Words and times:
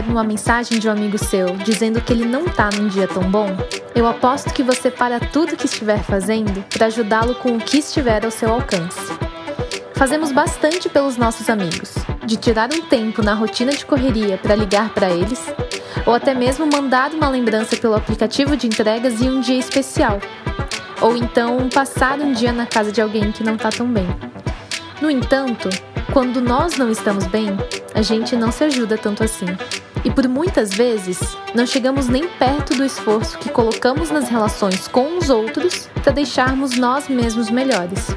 recebe 0.00 0.10
uma 0.10 0.24
mensagem 0.24 0.78
de 0.78 0.88
um 0.88 0.92
amigo 0.92 1.18
seu 1.18 1.56
dizendo 1.58 2.00
que 2.00 2.12
ele 2.12 2.24
não 2.24 2.46
tá 2.46 2.70
num 2.74 2.88
dia 2.88 3.06
tão 3.06 3.22
bom, 3.22 3.48
eu 3.94 4.06
aposto 4.06 4.52
que 4.52 4.62
você 4.62 4.90
para 4.90 5.20
tudo 5.20 5.56
que 5.56 5.66
estiver 5.66 6.02
fazendo 6.02 6.64
para 6.70 6.86
ajudá-lo 6.86 7.34
com 7.34 7.56
o 7.56 7.58
que 7.58 7.78
estiver 7.78 8.24
ao 8.24 8.30
seu 8.30 8.50
alcance. 8.50 9.12
Fazemos 9.94 10.32
bastante 10.32 10.88
pelos 10.88 11.18
nossos 11.18 11.50
amigos, 11.50 11.94
de 12.24 12.36
tirar 12.36 12.70
um 12.72 12.80
tempo 12.80 13.22
na 13.22 13.34
rotina 13.34 13.72
de 13.72 13.84
correria 13.84 14.38
para 14.38 14.54
ligar 14.54 14.88
para 14.90 15.10
eles, 15.10 15.52
ou 16.06 16.14
até 16.14 16.32
mesmo 16.32 16.66
mandar 16.66 17.10
uma 17.10 17.28
lembrança 17.28 17.76
pelo 17.76 17.94
aplicativo 17.94 18.56
de 18.56 18.66
entregas 18.66 19.20
em 19.20 19.28
um 19.28 19.40
dia 19.40 19.58
especial, 19.58 20.18
ou 21.02 21.14
então 21.14 21.68
passar 21.68 22.18
um 22.20 22.32
dia 22.32 22.52
na 22.52 22.64
casa 22.64 22.90
de 22.90 23.02
alguém 23.02 23.32
que 23.32 23.44
não 23.44 23.58
tá 23.58 23.68
tão 23.68 23.86
bem. 23.86 24.06
No 25.02 25.10
entanto, 25.10 25.68
quando 26.12 26.40
nós 26.40 26.76
não 26.76 26.90
estamos 26.90 27.26
bem, 27.26 27.48
a 27.94 28.02
gente 28.02 28.34
não 28.34 28.50
se 28.50 28.64
ajuda 28.64 28.96
tanto 28.96 29.22
assim. 29.22 29.46
E 30.04 30.10
por 30.10 30.26
muitas 30.26 30.70
vezes, 30.70 31.18
não 31.54 31.66
chegamos 31.66 32.08
nem 32.08 32.26
perto 32.26 32.74
do 32.74 32.84
esforço 32.84 33.38
que 33.38 33.50
colocamos 33.50 34.10
nas 34.10 34.28
relações 34.28 34.88
com 34.88 35.18
os 35.18 35.28
outros 35.28 35.88
para 36.02 36.12
deixarmos 36.12 36.76
nós 36.76 37.08
mesmos 37.08 37.50
melhores. 37.50 38.08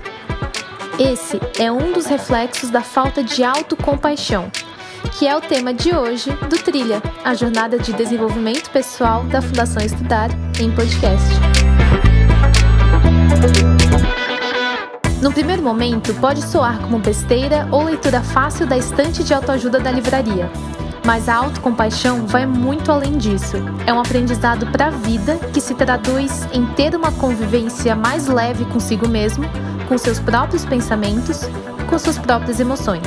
Esse 0.98 1.42
é 1.60 1.72
um 1.72 1.92
dos 1.92 2.06
reflexos 2.06 2.70
da 2.70 2.82
falta 2.82 3.24
de 3.24 3.44
autocompaixão, 3.44 4.50
que 5.18 5.28
é 5.28 5.36
o 5.36 5.42
tema 5.42 5.74
de 5.74 5.94
hoje 5.94 6.32
do 6.50 6.58
Trilha, 6.58 7.02
a 7.24 7.34
jornada 7.34 7.78
de 7.78 7.92
desenvolvimento 7.92 8.70
pessoal 8.70 9.24
da 9.26 9.42
Fundação 9.42 9.84
Estudar 9.84 10.30
em 10.62 10.72
podcast. 10.72 11.28
No 15.22 15.32
primeiro 15.32 15.64
momento, 15.64 16.14
pode 16.16 16.42
soar 16.44 16.80
como 16.80 17.00
besteira 17.00 17.68
ou 17.72 17.84
leitura 17.84 18.22
fácil 18.22 18.68
da 18.68 18.78
estante 18.78 19.24
de 19.24 19.34
autoajuda 19.34 19.80
da 19.80 19.90
livraria. 19.90 20.50
Mas 21.06 21.28
a 21.28 21.36
autocompaixão 21.36 22.26
vai 22.26 22.46
muito 22.46 22.92
além 22.92 23.18
disso. 23.18 23.58
É 23.86 23.94
um 23.94 24.00
aprendizado 24.00 24.66
para 24.68 24.88
a 24.88 24.90
vida 24.90 25.38
que 25.52 25.60
se 25.60 25.76
traduz 25.76 26.48
em 26.54 26.66
ter 26.68 26.96
uma 26.96 27.12
convivência 27.12 27.96
mais 27.96 28.28
leve 28.28 28.64
consigo 28.66 29.08
mesmo, 29.08 29.46
com 29.88 29.98
seus 29.98 30.20
próprios 30.20 30.66
pensamentos, 30.66 31.42
com 31.90 32.00
suas 32.00 32.18
próprias 32.18 32.60
emoções. 32.60 33.04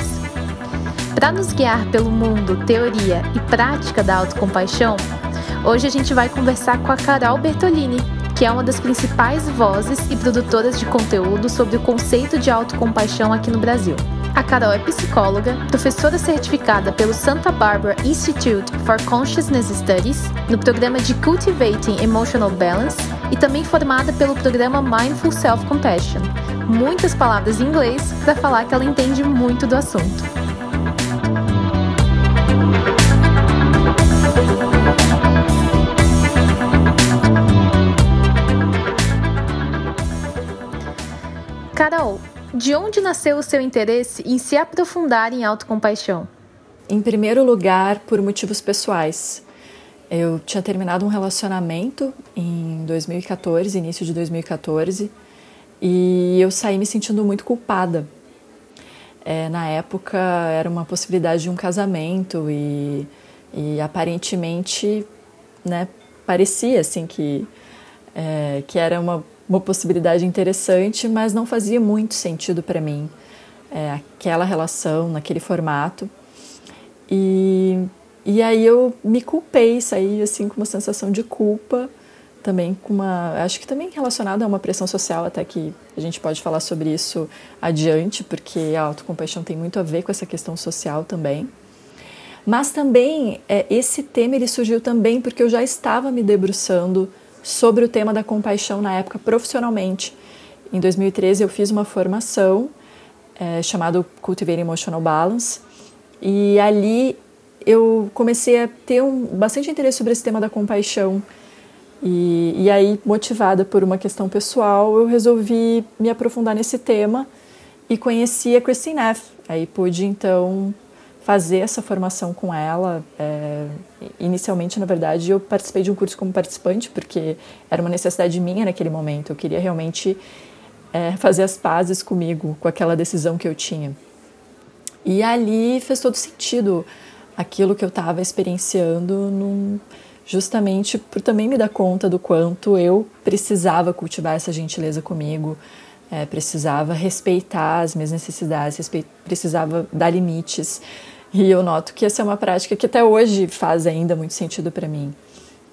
Para 1.15 1.31
nos 1.31 1.51
guiar 1.51 1.83
pelo 1.87 2.11
mundo, 2.11 2.63
teoria 2.65 3.23
e 3.33 3.39
prática 3.49 4.03
da 4.03 4.17
autocompaixão, 4.17 4.95
hoje 5.65 5.87
a 5.87 5.89
gente 5.89 6.13
vai 6.13 6.29
conversar 6.29 6.77
com 6.77 6.91
a 6.91 6.95
Carol 6.95 7.39
Bertolini, 7.39 7.97
que 8.35 8.45
é 8.45 8.51
uma 8.51 8.63
das 8.63 8.79
principais 8.79 9.49
vozes 9.49 9.99
e 10.11 10.15
produtoras 10.15 10.79
de 10.79 10.85
conteúdo 10.85 11.49
sobre 11.49 11.77
o 11.77 11.79
conceito 11.79 12.37
de 12.37 12.51
autocompaixão 12.51 13.33
aqui 13.33 13.49
no 13.49 13.57
Brasil. 13.57 13.95
A 14.37 14.43
Carol 14.43 14.71
é 14.71 14.77
psicóloga, 14.77 15.57
professora 15.71 16.15
certificada 16.15 16.91
pelo 16.91 17.11
Santa 17.11 17.51
Barbara 17.51 17.95
Institute 18.05 18.71
for 18.85 19.01
Consciousness 19.05 19.65
Studies, 19.75 20.29
no 20.47 20.59
programa 20.59 20.99
de 20.99 21.15
Cultivating 21.15 22.03
Emotional 22.03 22.51
Balance 22.51 22.99
e 23.31 23.35
também 23.35 23.63
formada 23.63 24.13
pelo 24.13 24.35
programa 24.35 24.79
Mindful 24.79 25.31
Self-Compassion. 25.31 26.21
Muitas 26.67 27.15
palavras 27.15 27.59
em 27.59 27.63
inglês 27.63 28.13
para 28.23 28.35
falar 28.35 28.65
que 28.65 28.75
ela 28.75 28.85
entende 28.85 29.23
muito 29.23 29.65
do 29.65 29.75
assunto. 29.75 30.23
Carol, 41.73 42.19
de 42.57 42.73
onde 42.73 42.99
nasceu 42.99 43.37
o 43.37 43.43
seu 43.43 43.61
interesse 43.61 44.23
em 44.25 44.37
se 44.37 44.57
aprofundar 44.57 45.31
em 45.31 45.45
autocompaixão? 45.45 46.27
Em 46.89 47.01
primeiro 47.01 47.43
lugar, 47.43 47.99
por 47.99 48.21
motivos 48.21 48.59
pessoais. 48.59 49.43
Eu 50.09 50.39
tinha 50.39 50.63
terminado 50.63 51.05
um 51.05 51.09
relacionamento 51.09 52.13
em 52.35 52.83
2014, 52.85 53.77
início 53.77 54.05
de 54.05 54.13
2014, 54.13 55.11
e 55.81 56.39
eu 56.39 56.49
saí 56.49 56.77
me 56.77 56.85
sentindo 56.85 57.23
muito 57.23 57.43
culpada. 57.43 58.07
É, 59.23 59.49
na 59.49 59.67
época 59.67 60.17
era 60.17 60.69
uma 60.69 60.85
possibilidade 60.85 61.43
de 61.43 61.49
um 61.49 61.55
casamento 61.55 62.49
e, 62.49 63.05
e 63.53 63.81
aparentemente, 63.81 65.05
né, 65.63 65.87
parecia 66.25 66.79
assim 66.79 67.05
que 67.05 67.45
é, 68.15 68.63
que 68.65 68.79
era 68.79 68.99
uma 68.99 69.23
uma 69.47 69.59
possibilidade 69.59 70.25
interessante, 70.25 71.07
mas 71.07 71.33
não 71.33 71.45
fazia 71.45 71.79
muito 71.79 72.13
sentido 72.13 72.61
para 72.61 72.81
mim 72.81 73.09
é, 73.71 73.99
aquela 74.17 74.45
relação, 74.45 75.09
naquele 75.09 75.39
formato. 75.39 76.09
E, 77.09 77.79
e 78.25 78.41
aí 78.41 78.65
eu 78.65 78.93
me 79.03 79.21
culpei, 79.21 79.79
saí 79.79 80.21
assim 80.21 80.49
com 80.49 80.57
uma 80.57 80.65
sensação 80.65 81.11
de 81.11 81.23
culpa, 81.23 81.89
também 82.43 82.77
com 82.81 82.93
uma, 82.93 83.43
acho 83.43 83.59
que 83.59 83.67
também 83.67 83.89
relacionada 83.89 84.45
a 84.45 84.47
uma 84.47 84.59
pressão 84.59 84.87
social, 84.87 85.25
até 85.25 85.43
que 85.43 85.73
a 85.95 86.01
gente 86.01 86.19
pode 86.19 86.41
falar 86.41 86.59
sobre 86.59 86.93
isso 86.93 87.29
adiante, 87.61 88.23
porque 88.23 88.73
a 88.77 88.83
autocompaixão 88.83 89.43
tem 89.43 89.57
muito 89.57 89.79
a 89.79 89.83
ver 89.83 90.03
com 90.03 90.11
essa 90.11 90.25
questão 90.25 90.55
social 90.55 91.03
também. 91.03 91.49
Mas 92.45 92.71
também 92.71 93.41
é, 93.49 93.65
esse 93.69 94.01
tema 94.01 94.35
ele 94.37 94.47
surgiu 94.47 94.79
também 94.79 95.19
porque 95.19 95.43
eu 95.43 95.49
já 95.49 95.61
estava 95.61 96.09
me 96.09 96.23
debruçando 96.23 97.09
sobre 97.47 97.85
o 97.85 97.87
tema 97.87 98.13
da 98.13 98.25
compaixão 98.25 98.81
na 98.81 98.93
época 98.95 99.17
profissionalmente. 99.17 100.13
Em 100.71 100.81
2013 100.81 101.43
eu 101.43 101.47
fiz 101.47 101.71
uma 101.71 101.85
formação 101.85 102.69
é, 103.39 103.61
chamada 103.61 104.05
Cultivating 104.21 104.61
Emotional 104.61 104.99
Balance 104.99 105.61
e 106.21 106.59
ali 106.59 107.17
eu 107.65 108.11
comecei 108.13 108.63
a 108.63 108.67
ter 108.67 109.01
um, 109.01 109.25
bastante 109.25 109.71
interesse 109.71 109.97
sobre 109.97 110.11
esse 110.11 110.21
tema 110.21 110.41
da 110.41 110.49
compaixão 110.49 111.23
e, 112.03 112.53
e 112.57 112.69
aí 112.69 112.99
motivada 113.05 113.63
por 113.63 113.81
uma 113.81 113.97
questão 113.97 114.27
pessoal 114.27 114.97
eu 114.97 115.05
resolvi 115.05 115.85
me 115.97 116.09
aprofundar 116.09 116.53
nesse 116.53 116.77
tema 116.77 117.25
e 117.89 117.97
conheci 117.97 118.57
a 118.57 118.61
Christine 118.61 118.95
Neff. 118.95 119.21
Aí 119.47 119.65
pude 119.65 120.05
então 120.05 120.73
fazer 121.27 121.57
essa 121.57 121.81
formação 121.81 122.33
com 122.33 122.53
ela. 122.53 123.03
É, 123.19 123.67
inicialmente, 124.17 124.79
na 124.79 124.85
verdade, 124.85 125.29
eu 125.29 125.41
participei 125.41 125.83
de 125.83 125.91
um 125.91 125.95
curso 125.95 126.17
como 126.17 126.31
participante, 126.31 126.89
porque 126.89 127.35
era 127.69 127.81
uma 127.81 127.89
necessidade 127.89 128.39
minha 128.39 128.63
naquele 128.63 128.89
momento. 128.89 129.31
Eu 129.31 129.35
queria 129.35 129.59
realmente 129.59 130.17
é, 130.93 131.11
fazer 131.17 131.43
as 131.43 131.57
pazes 131.57 132.01
comigo, 132.01 132.55
com 132.61 132.69
aquela 132.69 132.95
decisão 132.95 133.37
que 133.37 133.45
eu 133.45 133.53
tinha. 133.53 133.93
E 135.03 135.21
ali 135.21 135.81
fez 135.81 135.99
todo 135.99 136.15
sentido 136.15 136.85
aquilo 137.35 137.75
que 137.75 137.83
eu 137.83 137.89
estava 137.89 138.21
experienciando, 138.21 139.29
num, 139.29 139.81
justamente 140.25 140.97
por 140.97 141.21
também 141.21 141.49
me 141.49 141.57
dar 141.57 141.67
conta 141.67 142.09
do 142.09 142.17
quanto 142.17 142.77
eu 142.77 143.05
precisava 143.25 143.93
cultivar 143.93 144.37
essa 144.37 144.53
gentileza 144.53 145.01
comigo. 145.01 145.57
É, 146.09 146.25
precisava 146.25 146.93
respeitar 146.93 147.81
as 147.81 147.93
minhas 147.93 148.13
necessidades, 148.13 148.89
precisava 149.25 149.85
dar 149.91 150.09
limites, 150.09 150.81
e 151.33 151.49
eu 151.49 151.61
noto 151.61 151.93
que 151.93 152.05
essa 152.05 152.21
é 152.21 152.25
uma 152.25 152.37
prática 152.37 152.75
que 152.75 152.85
até 152.85 153.03
hoje 153.03 153.47
faz 153.47 153.85
ainda 153.85 154.15
muito 154.15 154.33
sentido 154.33 154.71
para 154.71 154.87
mim. 154.87 155.13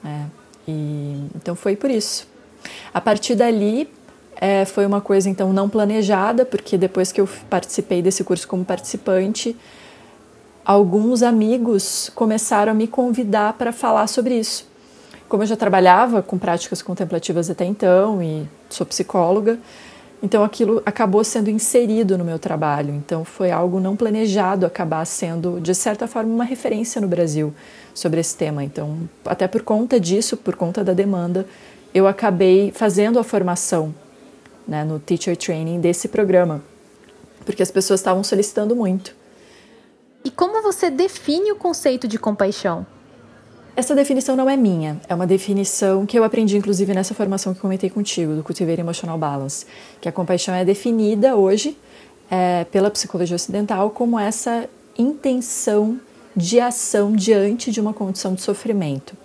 É, 0.04 0.24
e, 0.68 1.28
então 1.34 1.54
foi 1.54 1.76
por 1.76 1.90
isso. 1.90 2.26
A 2.92 3.00
partir 3.00 3.34
dali, 3.34 3.88
é, 4.36 4.64
foi 4.64 4.84
uma 4.84 5.00
coisa 5.00 5.28
então 5.28 5.52
não 5.52 5.68
planejada, 5.68 6.44
porque 6.44 6.76
depois 6.76 7.12
que 7.12 7.20
eu 7.20 7.28
participei 7.48 8.02
desse 8.02 8.24
curso 8.24 8.46
como 8.48 8.64
participante, 8.64 9.56
alguns 10.64 11.22
amigos 11.22 12.10
começaram 12.14 12.72
a 12.72 12.74
me 12.74 12.88
convidar 12.88 13.52
para 13.54 13.72
falar 13.72 14.06
sobre 14.06 14.38
isso. 14.38 14.66
Como 15.28 15.42
eu 15.42 15.46
já 15.46 15.56
trabalhava 15.56 16.22
com 16.22 16.38
práticas 16.38 16.82
contemplativas 16.82 17.48
até 17.50 17.64
então 17.64 18.22
e 18.22 18.48
sou 18.68 18.86
psicóloga, 18.86 19.58
então 20.24 20.42
aquilo 20.42 20.82
acabou 20.86 21.22
sendo 21.22 21.50
inserido 21.50 22.16
no 22.16 22.24
meu 22.24 22.38
trabalho. 22.38 22.94
Então 22.94 23.26
foi 23.26 23.50
algo 23.50 23.78
não 23.78 23.94
planejado 23.94 24.64
acabar 24.64 25.04
sendo, 25.04 25.60
de 25.60 25.74
certa 25.74 26.08
forma, 26.08 26.32
uma 26.32 26.44
referência 26.44 26.98
no 26.98 27.06
Brasil 27.06 27.52
sobre 27.92 28.20
esse 28.20 28.34
tema. 28.34 28.64
Então, 28.64 29.06
até 29.26 29.46
por 29.46 29.60
conta 29.60 30.00
disso, 30.00 30.34
por 30.38 30.56
conta 30.56 30.82
da 30.82 30.94
demanda, 30.94 31.46
eu 31.92 32.08
acabei 32.08 32.72
fazendo 32.72 33.18
a 33.18 33.22
formação 33.22 33.94
né, 34.66 34.82
no 34.82 34.98
teacher 34.98 35.36
training 35.36 35.78
desse 35.78 36.08
programa, 36.08 36.62
porque 37.44 37.62
as 37.62 37.70
pessoas 37.70 38.00
estavam 38.00 38.24
solicitando 38.24 38.74
muito. 38.74 39.14
E 40.24 40.30
como 40.30 40.62
você 40.62 40.88
define 40.88 41.52
o 41.52 41.56
conceito 41.56 42.08
de 42.08 42.18
compaixão? 42.18 42.86
Essa 43.76 43.92
definição 43.92 44.36
não 44.36 44.48
é 44.48 44.56
minha, 44.56 45.00
é 45.08 45.14
uma 45.16 45.26
definição 45.26 46.06
que 46.06 46.16
eu 46.16 46.22
aprendi 46.22 46.56
inclusive 46.56 46.94
nessa 46.94 47.12
formação 47.12 47.52
que 47.52 47.58
comentei 47.58 47.90
contigo, 47.90 48.36
do 48.36 48.42
Cultivar 48.44 48.78
Emotional 48.78 49.18
Balance, 49.18 49.66
que 50.00 50.08
a 50.08 50.12
compaixão 50.12 50.54
é 50.54 50.64
definida 50.64 51.34
hoje 51.34 51.76
é, 52.30 52.64
pela 52.70 52.88
psicologia 52.88 53.34
ocidental 53.34 53.90
como 53.90 54.16
essa 54.16 54.68
intenção 54.96 55.98
de 56.36 56.60
ação 56.60 57.16
diante 57.16 57.72
de 57.72 57.80
uma 57.80 57.92
condição 57.92 58.34
de 58.34 58.42
sofrimento. 58.42 59.16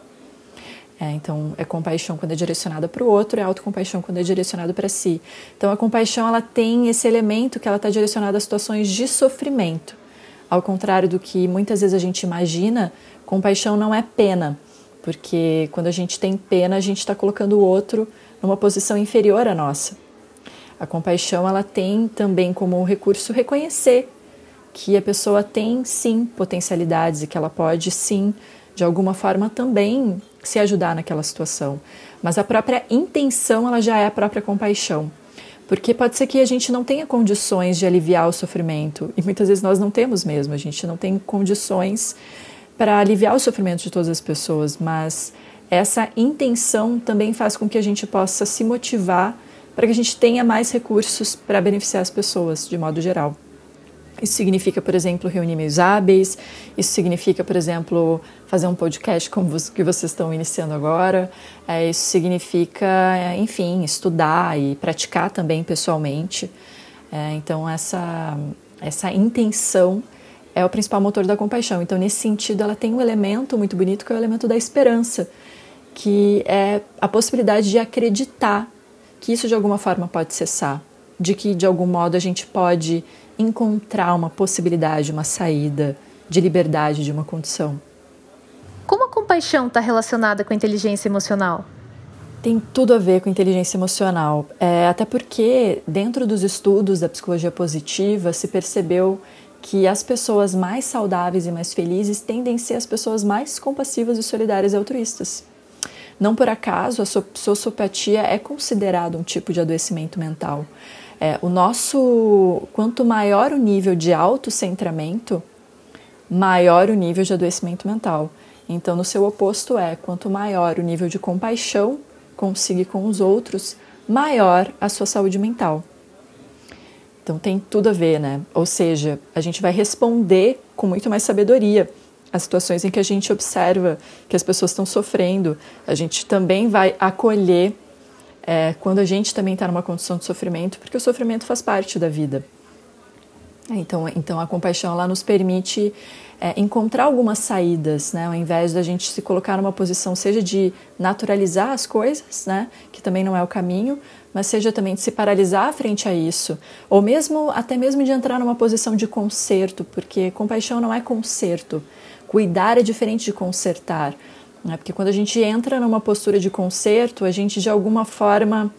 É, 1.00 1.12
então, 1.12 1.54
é 1.56 1.63
compaixão 1.63 2.18
quando 2.18 2.31
é 2.31 2.36
direcionada 2.36 2.88
para 2.88 3.04
o 3.04 3.07
outro, 3.07 3.40
é 3.40 3.44
autocompaixão 3.44 4.01
quando 4.01 4.18
é 4.18 4.24
direcionada 4.24 4.74
para 4.74 4.90
si. 4.90 5.22
Então, 5.56 5.72
a 5.72 5.78
compaixão 5.78 6.28
ela 6.28 6.42
tem 6.42 6.90
esse 6.90 7.07
elemento 7.07 7.60
que 7.60 7.68
ela 7.68 7.78
está 7.78 7.90
direcionada 7.90 8.38
a 8.38 8.42
situações 8.42 8.90
de 8.90 9.07
sofrimento. 9.07 9.99
Ao 10.50 10.62
contrário 10.62 11.07
do 11.07 11.19
que 11.19 11.48
muitas 11.48 11.81
vezes 11.81 11.94
a 11.94 12.00
gente 12.00 12.24
imagina, 12.24 12.92
compaixão 13.25 13.78
não 13.78 13.94
é 13.94 14.01
pena, 14.01 14.57
porque 15.04 15.69
quando 15.72 15.88
a 15.88 15.92
gente 15.92 16.19
tem 16.19 16.36
pena, 16.36 16.75
a 16.75 16.80
gente 16.80 16.98
está 16.98 17.13
colocando 17.13 17.54
o 17.54 17.62
outro 17.62 18.07
numa 18.42 18.57
posição 18.57 18.98
inferior 18.98 19.48
à 19.48 19.54
nossa. 19.54 19.98
A 20.80 20.88
compaixão 20.88 21.48
ela 21.48 21.62
tem 21.62 22.07
também 22.07 22.54
como 22.54 22.84
recurso 22.84 23.34
reconhecer 23.34 24.10
que 24.74 24.96
a 24.96 25.01
pessoa 25.01 25.44
tem 25.44 25.84
sim 25.84 26.25
potencialidades 26.25 27.22
e 27.22 27.28
que 27.28 27.38
ela 27.38 27.50
pode 27.50 27.92
sim, 27.92 28.34
de 28.75 28.84
alguma 28.84 29.13
forma 29.13 29.50
também 29.50 30.22
se 30.42 30.57
ajudar 30.57 30.96
naquela 30.96 31.22
situação. 31.22 31.80
Mas 32.24 32.38
a 32.38 32.44
própria 32.44 32.84
intenção 32.90 33.68
ela 33.68 33.81
já 33.81 33.98
é 33.98 34.06
a 34.06 34.12
própria 34.12 34.42
compaixão. 34.42 35.12
Porque 35.69 35.94
pode 35.94 36.18
ser 36.18 36.25
que 36.25 36.42
a 36.42 36.45
gente 36.45 36.71
não 36.71 36.83
tenha 36.83 37.06
condições 37.06 37.77
de 37.77 37.86
aliviar 37.86 38.27
o 38.27 38.33
sofrimento, 38.33 39.13
e 39.16 39.21
muitas 39.21 39.50
vezes 39.50 39.62
nós 39.62 39.77
não 39.77 39.92
temos 39.92 40.25
mesmo, 40.25 40.51
a 40.51 40.57
gente 40.57 40.88
não 40.88 40.98
tem 40.98 41.19
condições 41.19 42.16
para 42.75 42.98
aliviar 42.98 43.36
o 43.36 43.39
sofrimento 43.39 43.83
de 43.83 43.92
todas 43.92 44.10
as 44.10 44.19
pessoas, 44.19 44.80
mas 44.80 45.31
essa 45.69 46.10
intenção 46.18 47.00
também 47.00 47.33
faz 47.33 47.56
com 47.56 47.69
que 47.69 47.77
a 47.77 47.83
gente 47.83 48.07
possa 48.07 48.48
se 48.48 48.63
motivar 48.63 49.38
para 49.75 49.86
que 49.86 49.92
a 49.92 49.95
gente 49.95 50.18
tenha 50.18 50.44
mais 50.44 50.71
recursos 50.71 51.36
para 51.36 51.62
beneficiar 51.62 52.01
as 52.01 52.10
pessoas 52.10 52.68
de 52.68 52.75
modo 52.75 53.00
geral. 53.00 53.38
Isso 54.21 54.33
significa, 54.33 54.81
por 54.81 54.94
exemplo, 54.95 55.30
reunir 55.30 55.56
meios 55.56 55.80
hábeis, 55.80 56.38
isso 56.77 56.92
significa, 56.92 57.44
por 57.44 57.56
exemplo, 57.56 58.21
fazer 58.48 58.68
um 58.68 58.75
podcast 58.75 59.30
como 59.30 59.56
o 59.56 59.71
que 59.71 59.83
vocês 59.83 60.12
estão 60.12 60.33
iniciando 60.33 60.74
agora, 60.74 61.31
é, 61.68 61.89
isso 61.89 62.01
significa, 62.01 62.88
enfim, 63.38 63.83
estudar 63.83 64.60
e 64.60 64.75
praticar 64.75 65.31
também 65.31 65.63
pessoalmente. 65.63 66.50
É, 67.12 67.33
então, 67.33 67.68
essa, 67.68 68.38
essa 68.81 69.12
intenção 69.12 70.04
é 70.54 70.63
o 70.65 70.69
principal 70.69 71.00
motor 71.00 71.25
da 71.25 71.38
compaixão. 71.38 71.81
Então, 71.81 71.98
nesse 71.98 72.18
sentido, 72.18 72.62
ela 72.63 72.75
tem 72.75 72.94
um 72.94 73.01
elemento 73.01 73.57
muito 73.57 73.75
bonito 73.75 74.06
que 74.06 74.12
é 74.12 74.15
o 74.15 74.18
elemento 74.18 74.48
da 74.48 74.56
esperança, 74.56 75.30
que 75.94 76.44
é 76.45 76.81
a 77.00 77.07
possibilidade 77.07 77.69
de 77.69 77.80
acreditar 77.80 78.69
que 79.19 79.33
isso 79.33 79.48
de 79.48 79.54
alguma 79.54 79.77
forma 79.77 80.07
pode 80.07 80.33
cessar, 80.33 80.81
de 81.19 81.33
que 81.33 81.54
de 81.54 81.65
algum 81.65 81.86
modo 81.86 82.15
a 82.15 82.19
gente 82.19 82.45
pode 82.45 83.04
encontrar 83.39 84.13
uma 84.13 84.30
possibilidade, 84.30 85.12
uma 85.12 85.24
saída 85.24 85.97
de 86.30 86.41
liberdade 86.41 87.03
de 87.03 87.12
uma 87.12 87.24
condição. 87.24 87.81
Como 88.86 89.06
a 89.06 89.09
compaixão 89.09 89.68
está 89.68 89.80
relacionada 89.80 90.44
com 90.44 90.51
a 90.51 90.56
inteligência 90.56 91.07
emocional? 91.07 91.63
Tem 92.41 92.62
tudo 92.74 92.94
a 92.94 92.97
ver 92.97 93.21
com 93.21 93.30
inteligência 93.30 93.77
emocional, 93.77 94.45
é, 94.59 94.88
até 94.88 95.06
porque 95.06 95.81
dentro 95.88 96.27
dos 96.27 96.44
estudos 96.44 97.00
da 97.00 97.09
psicologia 97.09 97.51
positiva 97.51 98.33
se 98.33 98.47
percebeu 98.47 99.21
que 99.62 99.88
as 99.88 100.03
pessoas 100.03 100.56
mais 100.56 100.86
saudáveis 100.86 101.45
e 101.45 101.51
mais 101.51 101.74
felizes 101.74 102.21
tendem 102.21 102.56
a 102.56 102.57
ser 102.59 102.75
as 102.75 102.86
pessoas 102.86 103.24
mais 103.24 103.59
compassivas 103.59 104.18
e 104.18 104.24
solidárias 104.24 104.74
e 104.74 104.75
altruístas. 104.77 105.44
Não 106.19 106.36
por 106.36 106.50
acaso 106.50 107.01
a 107.01 107.06
sociopatia 107.06 108.21
é 108.21 108.38
considerada 108.38 109.18
um 109.18 109.24
tipo 109.24 109.53
de 109.53 109.62
adoecimento 109.62 110.19
mental. 110.19 110.65
É, 111.19 111.38
o 111.42 111.50
nosso, 111.50 112.63
quanto 112.71 113.04
maior 113.04 113.51
o 113.51 113.57
nível 113.57 113.95
de 113.95 114.13
autocentramento, 114.13 115.44
maior 116.30 116.89
o 116.89 116.94
nível 116.94 117.24
de 117.24 117.33
adoecimento 117.33 117.88
mental. 117.88 118.30
Então, 118.68 118.95
no 118.95 119.04
seu 119.04 119.25
oposto 119.25 119.77
é, 119.77 119.95
quanto 119.95 120.30
maior 120.30 120.77
o 120.80 120.81
nível 120.81 121.10
de 121.10 121.19
compaixão 121.19 122.00
consiga 122.38 122.86
com 122.86 123.06
os 123.06 123.19
outros, 123.19 123.75
maior 124.07 124.71
a 124.80 124.88
sua 124.88 125.06
saúde 125.06 125.38
mental. 125.38 125.83
Então 127.30 127.38
tem 127.38 127.60
tudo 127.60 127.89
a 127.89 127.92
ver, 127.92 128.19
né? 128.19 128.42
Ou 128.56 128.65
seja, 128.65 129.19
a 129.36 129.42
gente 129.42 129.62
vai 129.62 129.72
responder 129.72 130.60
com 130.75 130.88
muito 130.88 131.12
mais 131.12 131.22
sabedoria 131.22 131.88
as 132.33 132.42
situações 132.42 132.83
em 132.83 132.89
que 132.89 133.00
a 133.00 133.04
gente 133.04 133.31
observa 133.31 134.00
que 134.27 134.36
as 134.36 134.42
pessoas 134.42 134.72
estão 134.72 134.83
sofrendo. 134.83 135.56
A 135.86 135.94
gente 135.94 136.25
também 136.25 136.68
vai 136.68 136.95
acolher 137.00 137.75
é, 138.51 138.74
quando 138.80 138.98
a 138.98 139.06
gente 139.06 139.31
também 139.31 139.54
está 139.54 139.68
numa 139.68 139.84
condição 139.84 140.18
de 140.18 140.25
sofrimento, 140.25 140.80
porque 140.80 140.98
o 140.98 141.00
sofrimento 141.00 141.46
faz 141.46 141.62
parte 141.62 142.00
da 142.00 142.10
vida. 142.10 142.44
Então, 143.69 144.10
então 144.10 144.40
a 144.40 144.48
compaixão 144.48 144.92
ela 144.92 145.07
nos 145.07 145.22
permite 145.22 145.94
é, 146.42 146.60
encontrar 146.60 147.04
algumas 147.04 147.38
saídas, 147.38 148.12
né? 148.12 148.25
Ao 148.25 148.34
invés 148.34 148.74
da 148.74 148.81
gente 148.81 149.12
se 149.12 149.22
colocar 149.22 149.56
numa 149.56 149.72
posição, 149.72 150.16
seja 150.16 150.42
de 150.42 150.74
naturalizar 150.98 151.69
as 151.69 151.86
coisas, 151.86 152.48
né? 152.48 152.69
Que 152.92 153.04
também 153.04 153.24
não 153.24 153.38
é 153.38 153.44
o 153.44 153.48
caminho, 153.48 154.00
mas 154.34 154.48
seja 154.48 154.72
também 154.72 154.96
de 154.96 155.01
se 155.01 155.12
paralisar 155.12 155.72
frente 155.72 156.10
a 156.10 156.13
isso, 156.16 156.57
ou 156.90 157.04
mesmo 157.04 157.51
até 157.51 157.78
mesmo 157.78 158.04
de 158.04 158.10
entrar 158.10 158.40
numa 158.40 158.56
posição 158.56 158.96
de 158.96 159.06
conserto, 159.06 159.84
porque 159.84 160.31
compaixão 160.31 160.81
não 160.81 160.92
é 160.92 161.00
conserto. 161.00 161.84
Cuidar 162.25 162.80
é 162.80 162.81
diferente 162.81 163.25
de 163.25 163.34
consertar. 163.34 164.16
Né? 164.64 164.78
Porque 164.78 164.94
quando 164.94 165.08
a 165.08 165.14
gente 165.14 165.40
entra 165.42 165.80
numa 165.80 166.02
postura 166.02 166.40
de 166.40 166.50
conserto, 166.50 167.26
a 167.26 167.32
gente 167.32 167.62
de 167.62 167.70
alguma 167.70 168.06
forma 168.06 168.74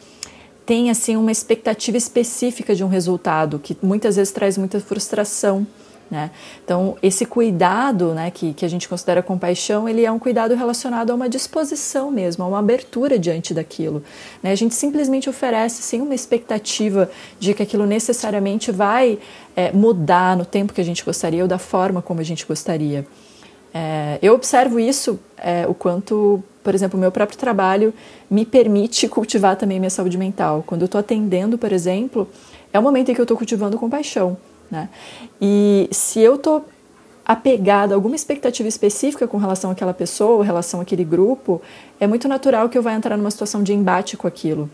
tem 0.67 0.91
assim 0.91 1.17
uma 1.17 1.32
expectativa 1.32 1.97
específica 1.97 2.75
de 2.75 2.85
um 2.85 2.88
resultado 2.88 3.59
que 3.59 3.77
muitas 3.82 4.17
vezes 4.17 4.32
traz 4.32 4.56
muita 4.56 4.79
frustração. 4.79 5.67
Né? 6.11 6.31
Então, 6.65 6.97
esse 7.00 7.25
cuidado 7.25 8.12
né, 8.15 8.31
que, 8.32 8.53
que 8.53 8.65
a 8.65 8.69
gente 8.69 8.88
considera 8.88 9.23
compaixão, 9.23 9.88
ele 9.88 10.05
é 10.05 10.11
um 10.11 10.19
cuidado 10.19 10.55
relacionado 10.56 11.11
a 11.11 11.15
uma 11.15 11.29
disposição 11.29 12.11
mesmo, 12.11 12.43
a 12.43 12.49
uma 12.49 12.59
abertura 12.59 13.17
diante 13.17 13.55
daquilo. 13.55 14.03
Né? 14.43 14.50
A 14.50 14.55
gente 14.56 14.75
simplesmente 14.75 15.31
oferece 15.31 15.82
sem 15.82 16.00
uma 16.00 16.15
expectativa 16.15 17.09
de 17.38 17.55
que 17.55 17.62
aquilo 17.62 17.87
necessariamente 17.87 18.73
vai 18.73 19.21
é, 19.55 19.71
mudar 19.71 20.37
no 20.37 20.44
tempo 20.44 20.73
que 20.73 20.81
a 20.81 20.85
gente 20.85 21.05
gostaria 21.05 21.43
ou 21.43 21.49
da 21.49 21.59
forma 21.59 22.03
como 22.03 22.21
a 22.21 22.25
gente 22.25 22.44
gostaria. 22.44 23.06
É, 23.72 24.19
eu 24.20 24.34
observo 24.34 24.81
isso, 24.81 25.19
é, 25.37 25.67
o 25.67 25.75
quanto, 25.75 26.43
por 26.62 26.75
exemplo, 26.75 26.96
o 26.99 27.00
meu 27.00 27.12
próprio 27.12 27.38
trabalho 27.38 27.94
me 28.31 28.44
permite 28.44 29.08
cultivar 29.08 29.56
também 29.56 29.78
minha 29.78 29.90
saúde 29.90 30.19
mental. 30.19 30.64
Quando 30.67 30.82
eu 30.82 30.87
estou 30.87 30.99
atendendo, 30.99 31.56
por 31.56 31.72
exemplo, 31.72 32.28
é 32.72 32.78
o 32.78 32.82
momento 32.82 33.11
em 33.11 33.14
que 33.14 33.20
eu 33.20 33.25
estou 33.25 33.37
cultivando 33.37 33.78
compaixão. 33.78 34.37
Né? 34.70 34.88
E 35.40 35.88
se 35.90 36.20
eu 36.20 36.37
estou 36.37 36.64
apegada 37.25 37.94
a 37.94 37.96
alguma 37.96 38.17
expectativa 38.17 38.69
específica 38.69 39.26
com 39.28 39.37
relação 39.37 39.70
àquela 39.70 39.94
pessoa, 39.94 40.44
relação 40.44 40.81
àquele 40.81 41.05
grupo, 41.05 41.62
é 42.00 42.06
muito 42.06 42.26
natural 42.26 42.69
que 42.69 42.76
eu 42.76 42.82
vá 42.82 42.93
entrar 42.93 43.17
numa 43.17 43.31
situação 43.31 43.62
de 43.62 43.72
embate 43.72 44.17
com 44.17 44.26
aquilo. 44.26 44.69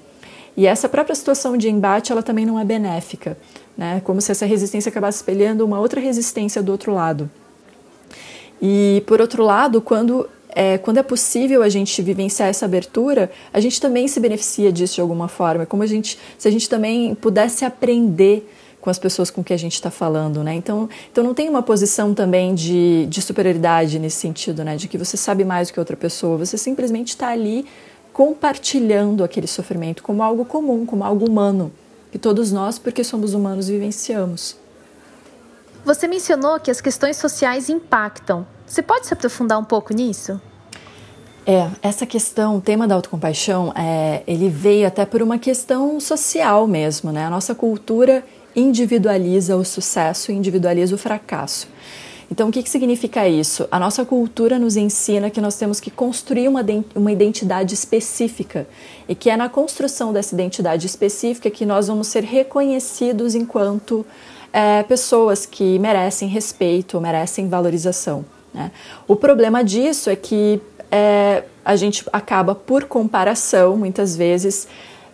E 0.56 0.66
essa 0.66 0.88
própria 0.88 1.14
situação 1.14 1.54
de 1.54 1.69
embate, 1.69 2.12
ela 2.12 2.22
também 2.22 2.46
não 2.46 2.58
é 2.58 2.64
benéfica, 2.64 3.37
né? 3.76 4.00
Como 4.04 4.22
se 4.22 4.32
essa 4.32 4.46
resistência 4.46 4.88
acabasse 4.88 5.19
espelhando 5.19 5.67
uma 5.67 5.79
outra 5.79 6.00
resistência 6.00 6.62
do 6.62 6.72
outro 6.72 6.94
lado. 6.94 7.31
E, 8.60 9.03
por 9.06 9.20
outro 9.20 9.44
lado, 9.44 9.81
quando 9.81 10.29
é, 10.56 10.79
quando 10.79 10.96
é 10.96 11.03
possível 11.03 11.63
a 11.63 11.69
gente 11.69 12.01
vivenciar 12.01 12.48
essa 12.48 12.65
abertura, 12.65 13.31
a 13.53 13.60
gente 13.60 13.79
também 13.79 14.08
se 14.08 14.19
beneficia 14.19 14.72
disso 14.72 14.94
de 14.94 15.01
alguma 15.03 15.29
forma. 15.29 15.65
É 15.65 15.67
como 15.67 15.82
a 15.82 15.86
gente, 15.86 16.19
se 16.39 16.48
a 16.48 16.51
gente 16.51 16.67
também 16.67 17.15
pudesse 17.15 17.63
aprender 17.63 18.51
com 18.81 18.89
as 18.89 18.98
pessoas 18.98 19.31
com 19.31 19.44
que 19.44 19.53
a 19.53 19.56
gente 19.56 19.75
está 19.75 19.91
falando, 19.91 20.43
né? 20.43 20.55
Então, 20.55 20.89
então 21.13 21.22
não 21.22 21.34
tem 21.34 21.48
uma 21.51 21.63
posição 21.63 22.15
também 22.15 22.55
de, 22.55 23.05
de 23.06 23.20
superioridade 23.20 23.98
nesse 23.98 24.17
sentido, 24.17 24.65
né? 24.65 24.77
De 24.77 24.89
que 24.89 24.96
você 24.96 25.17
sabe 25.17 25.44
mais 25.44 25.69
do 25.69 25.75
que 25.75 25.81
outra 25.81 25.96
pessoa. 25.96 26.39
Você 26.39 26.56
simplesmente 26.56 27.08
está 27.08 27.29
ali 27.29 27.67
compartilhando 28.10 29.22
aquele 29.22 29.46
sofrimento 29.46 30.03
como 30.03 30.22
algo 30.22 30.43
comum, 30.46 30.86
como 30.86 31.05
algo 31.05 31.29
humano, 31.29 31.70
que 32.10 32.19
todos 32.19 32.51
nós, 32.51 32.79
porque 32.79 33.05
somos 33.05 33.34
humanos, 33.34 33.69
vivenciamos. 33.69 34.56
Você 35.86 36.08
mencionou 36.08 36.58
que 36.58 36.69
as 36.69 36.81
questões 36.81 37.16
sociais 37.16 37.70
impactam. 37.70 38.44
Você 38.66 38.82
pode 38.82 39.06
se 39.06 39.14
aprofundar 39.14 39.56
um 39.56 39.62
pouco 39.62 39.94
nisso? 39.94 40.40
É, 41.46 41.70
essa 41.81 42.05
questão, 42.05 42.56
o 42.56 42.60
tema 42.60 42.88
da 42.88 42.96
autocompaixão, 42.96 43.72
é, 43.72 44.24
ele 44.26 44.48
veio 44.48 44.88
até 44.88 45.06
por 45.06 45.22
uma 45.22 45.38
questão 45.38 46.00
social 46.00 46.66
mesmo, 46.66 47.12
né? 47.12 47.24
A 47.24 47.31
nossa 47.31 47.55
cultura 47.55 48.24
individualiza 48.56 49.56
o 49.56 49.64
sucesso 49.64 50.32
e 50.32 50.34
individualiza 50.34 50.93
o 50.93 50.98
fracasso. 50.98 51.69
Então, 52.28 52.48
o 52.48 52.50
que, 52.50 52.64
que 52.64 52.69
significa 52.69 53.28
isso? 53.28 53.69
A 53.70 53.78
nossa 53.78 54.05
cultura 54.05 54.58
nos 54.58 54.74
ensina 54.76 55.31
que 55.31 55.40
nós 55.40 55.55
temos 55.55 55.78
que 55.78 55.93
construir 55.93 56.48
uma, 56.48 56.64
uma 56.96 57.12
identidade 57.12 57.74
específica 57.74 58.66
e 59.08 59.14
que 59.14 59.31
é 59.31 59.36
na 59.36 59.48
construção 59.48 60.12
dessa 60.12 60.34
identidade 60.34 60.84
específica 60.84 61.48
que 61.48 61.64
nós 61.64 61.86
vamos 61.86 62.08
ser 62.08 62.24
reconhecidos 62.24 63.36
enquanto 63.36 64.05
é, 64.56 64.82
pessoas 64.84 65.44
que 65.44 65.79
merecem 65.79 66.31
respeito, 66.31 66.98
merecem 66.98 67.46
valorização. 67.46 68.25
Né? 68.55 68.72
O 69.06 69.15
problema 69.15 69.63
disso 69.63 70.08
é 70.08 70.17
que 70.17 70.63
é, 70.91 71.43
a 71.63 71.77
gente 71.77 72.03
acaba, 72.10 72.55
por 72.55 72.84
comparação, 72.84 73.77
muitas 73.77 74.17
vezes, 74.17 74.67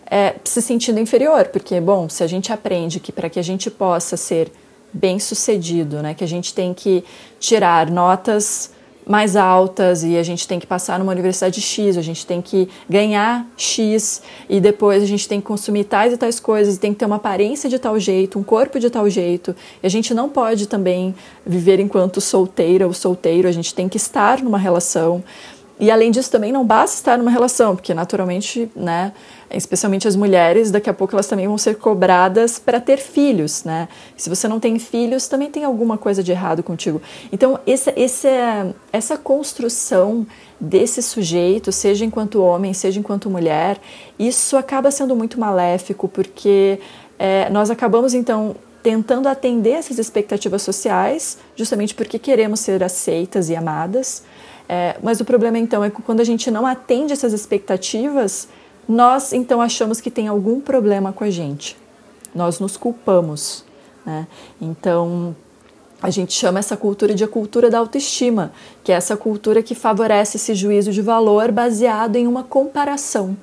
é, 0.09 0.35
se 0.45 0.61
sentindo 0.61 0.97
inferior, 0.97 1.49
porque, 1.49 1.81
bom, 1.81 2.07
se 2.07 2.23
a 2.23 2.27
gente 2.27 2.53
aprende 2.53 3.01
que 3.01 3.11
para 3.11 3.29
que 3.29 3.37
a 3.37 3.43
gente 3.43 3.69
possa 3.69 4.15
ser 4.15 4.49
bem 4.93 5.19
sucedido, 5.19 6.01
né, 6.01 6.13
que 6.13 6.23
a 6.23 6.27
gente 6.27 6.53
tem 6.53 6.73
que 6.73 7.03
tirar 7.37 7.91
notas 7.91 8.71
mais 9.05 9.35
altas 9.35 10.03
e 10.03 10.17
a 10.17 10.23
gente 10.23 10.47
tem 10.47 10.59
que 10.59 10.67
passar 10.67 10.99
numa 10.99 11.11
universidade 11.11 11.59
X, 11.61 11.97
a 11.97 12.01
gente 12.01 12.25
tem 12.25 12.41
que 12.41 12.69
ganhar 12.89 13.47
X 13.57 14.21
e 14.49 14.59
depois 14.59 15.03
a 15.03 15.05
gente 15.05 15.27
tem 15.27 15.39
que 15.39 15.47
consumir 15.47 15.85
tais 15.85 16.13
e 16.13 16.17
tais 16.17 16.39
coisas, 16.39 16.75
e 16.75 16.79
tem 16.79 16.93
que 16.93 16.99
ter 16.99 17.05
uma 17.05 17.17
aparência 17.17 17.69
de 17.69 17.77
tal 17.79 17.99
jeito, 17.99 18.39
um 18.39 18.43
corpo 18.43 18.79
de 18.79 18.89
tal 18.89 19.09
jeito. 19.09 19.55
E 19.81 19.87
a 19.87 19.89
gente 19.89 20.13
não 20.13 20.29
pode 20.29 20.67
também 20.67 21.13
viver 21.45 21.79
enquanto 21.79 22.21
solteira 22.21 22.87
ou 22.87 22.93
solteiro, 22.93 23.47
a 23.47 23.51
gente 23.51 23.73
tem 23.73 23.89
que 23.89 23.97
estar 23.97 24.41
numa 24.41 24.57
relação. 24.57 25.23
E 25.83 25.91
além 25.91 26.11
disso, 26.11 26.31
também 26.31 26.49
não 26.49 26.65
basta 26.65 26.95
estar 26.95 27.17
numa 27.17 27.29
relação, 27.29 27.75
porque 27.75 27.93
naturalmente, 27.93 28.71
né, 28.73 29.11
especialmente 29.51 30.07
as 30.07 30.15
mulheres, 30.15 30.71
daqui 30.71 30.89
a 30.89 30.93
pouco 30.93 31.13
elas 31.13 31.27
também 31.27 31.45
vão 31.45 31.57
ser 31.57 31.75
cobradas 31.75 32.57
para 32.57 32.79
ter 32.79 32.95
filhos, 32.95 33.65
né? 33.65 33.89
Se 34.15 34.29
você 34.29 34.47
não 34.47 34.61
tem 34.61 34.79
filhos, 34.79 35.27
também 35.27 35.51
tem 35.51 35.65
alguma 35.65 35.97
coisa 35.97 36.23
de 36.23 36.31
errado 36.31 36.63
contigo. 36.63 37.01
Então, 37.33 37.59
esse, 37.67 37.91
esse, 37.97 38.29
essa 38.93 39.17
construção 39.17 40.25
desse 40.57 41.01
sujeito, 41.01 41.69
seja 41.69 42.05
enquanto 42.05 42.41
homem, 42.41 42.73
seja 42.73 42.97
enquanto 42.97 43.29
mulher, 43.29 43.77
isso 44.17 44.55
acaba 44.55 44.89
sendo 44.89 45.13
muito 45.17 45.37
maléfico, 45.37 46.07
porque 46.07 46.79
é, 47.19 47.49
nós 47.49 47.69
acabamos 47.69 48.13
então 48.13 48.55
tentando 48.81 49.27
atender 49.27 49.71
essas 49.71 49.99
expectativas 49.99 50.61
sociais, 50.61 51.37
justamente 51.57 51.93
porque 51.93 52.17
queremos 52.17 52.61
ser 52.61 52.81
aceitas 52.81 53.49
e 53.49 53.55
amadas. 53.55 54.23
É, 54.73 54.97
mas 55.03 55.19
o 55.19 55.25
problema 55.25 55.59
então 55.59 55.83
é 55.83 55.91
que 55.91 56.01
quando 56.01 56.19
a 56.19 56.23
gente 56.23 56.49
não 56.49 56.65
atende 56.65 57.13
essas 57.13 57.31
expectativas, 57.31 58.47
nós 58.89 59.31
então 59.31 59.61
achamos 59.61 60.01
que 60.01 60.09
tem 60.09 60.27
algum 60.27 60.59
problema 60.59 61.13
com 61.13 61.23
a 61.23 61.29
gente. 61.29 61.77
Nós 62.33 62.59
nos 62.59 62.75
culpamos. 62.75 63.63
Né? 64.03 64.25
Então, 64.59 65.35
a 66.01 66.09
gente 66.09 66.33
chama 66.33 66.57
essa 66.57 66.75
cultura 66.75 67.13
de 67.13 67.23
a 67.23 67.27
cultura 67.27 67.69
da 67.69 67.77
autoestima, 67.77 68.51
que 68.83 68.91
é 68.91 68.95
essa 68.95 69.15
cultura 69.15 69.61
que 69.61 69.75
favorece 69.75 70.37
esse 70.37 70.55
juízo 70.55 70.91
de 70.91 71.03
valor 71.03 71.51
baseado 71.51 72.15
em 72.15 72.25
uma 72.25 72.41
comparação. 72.41 73.37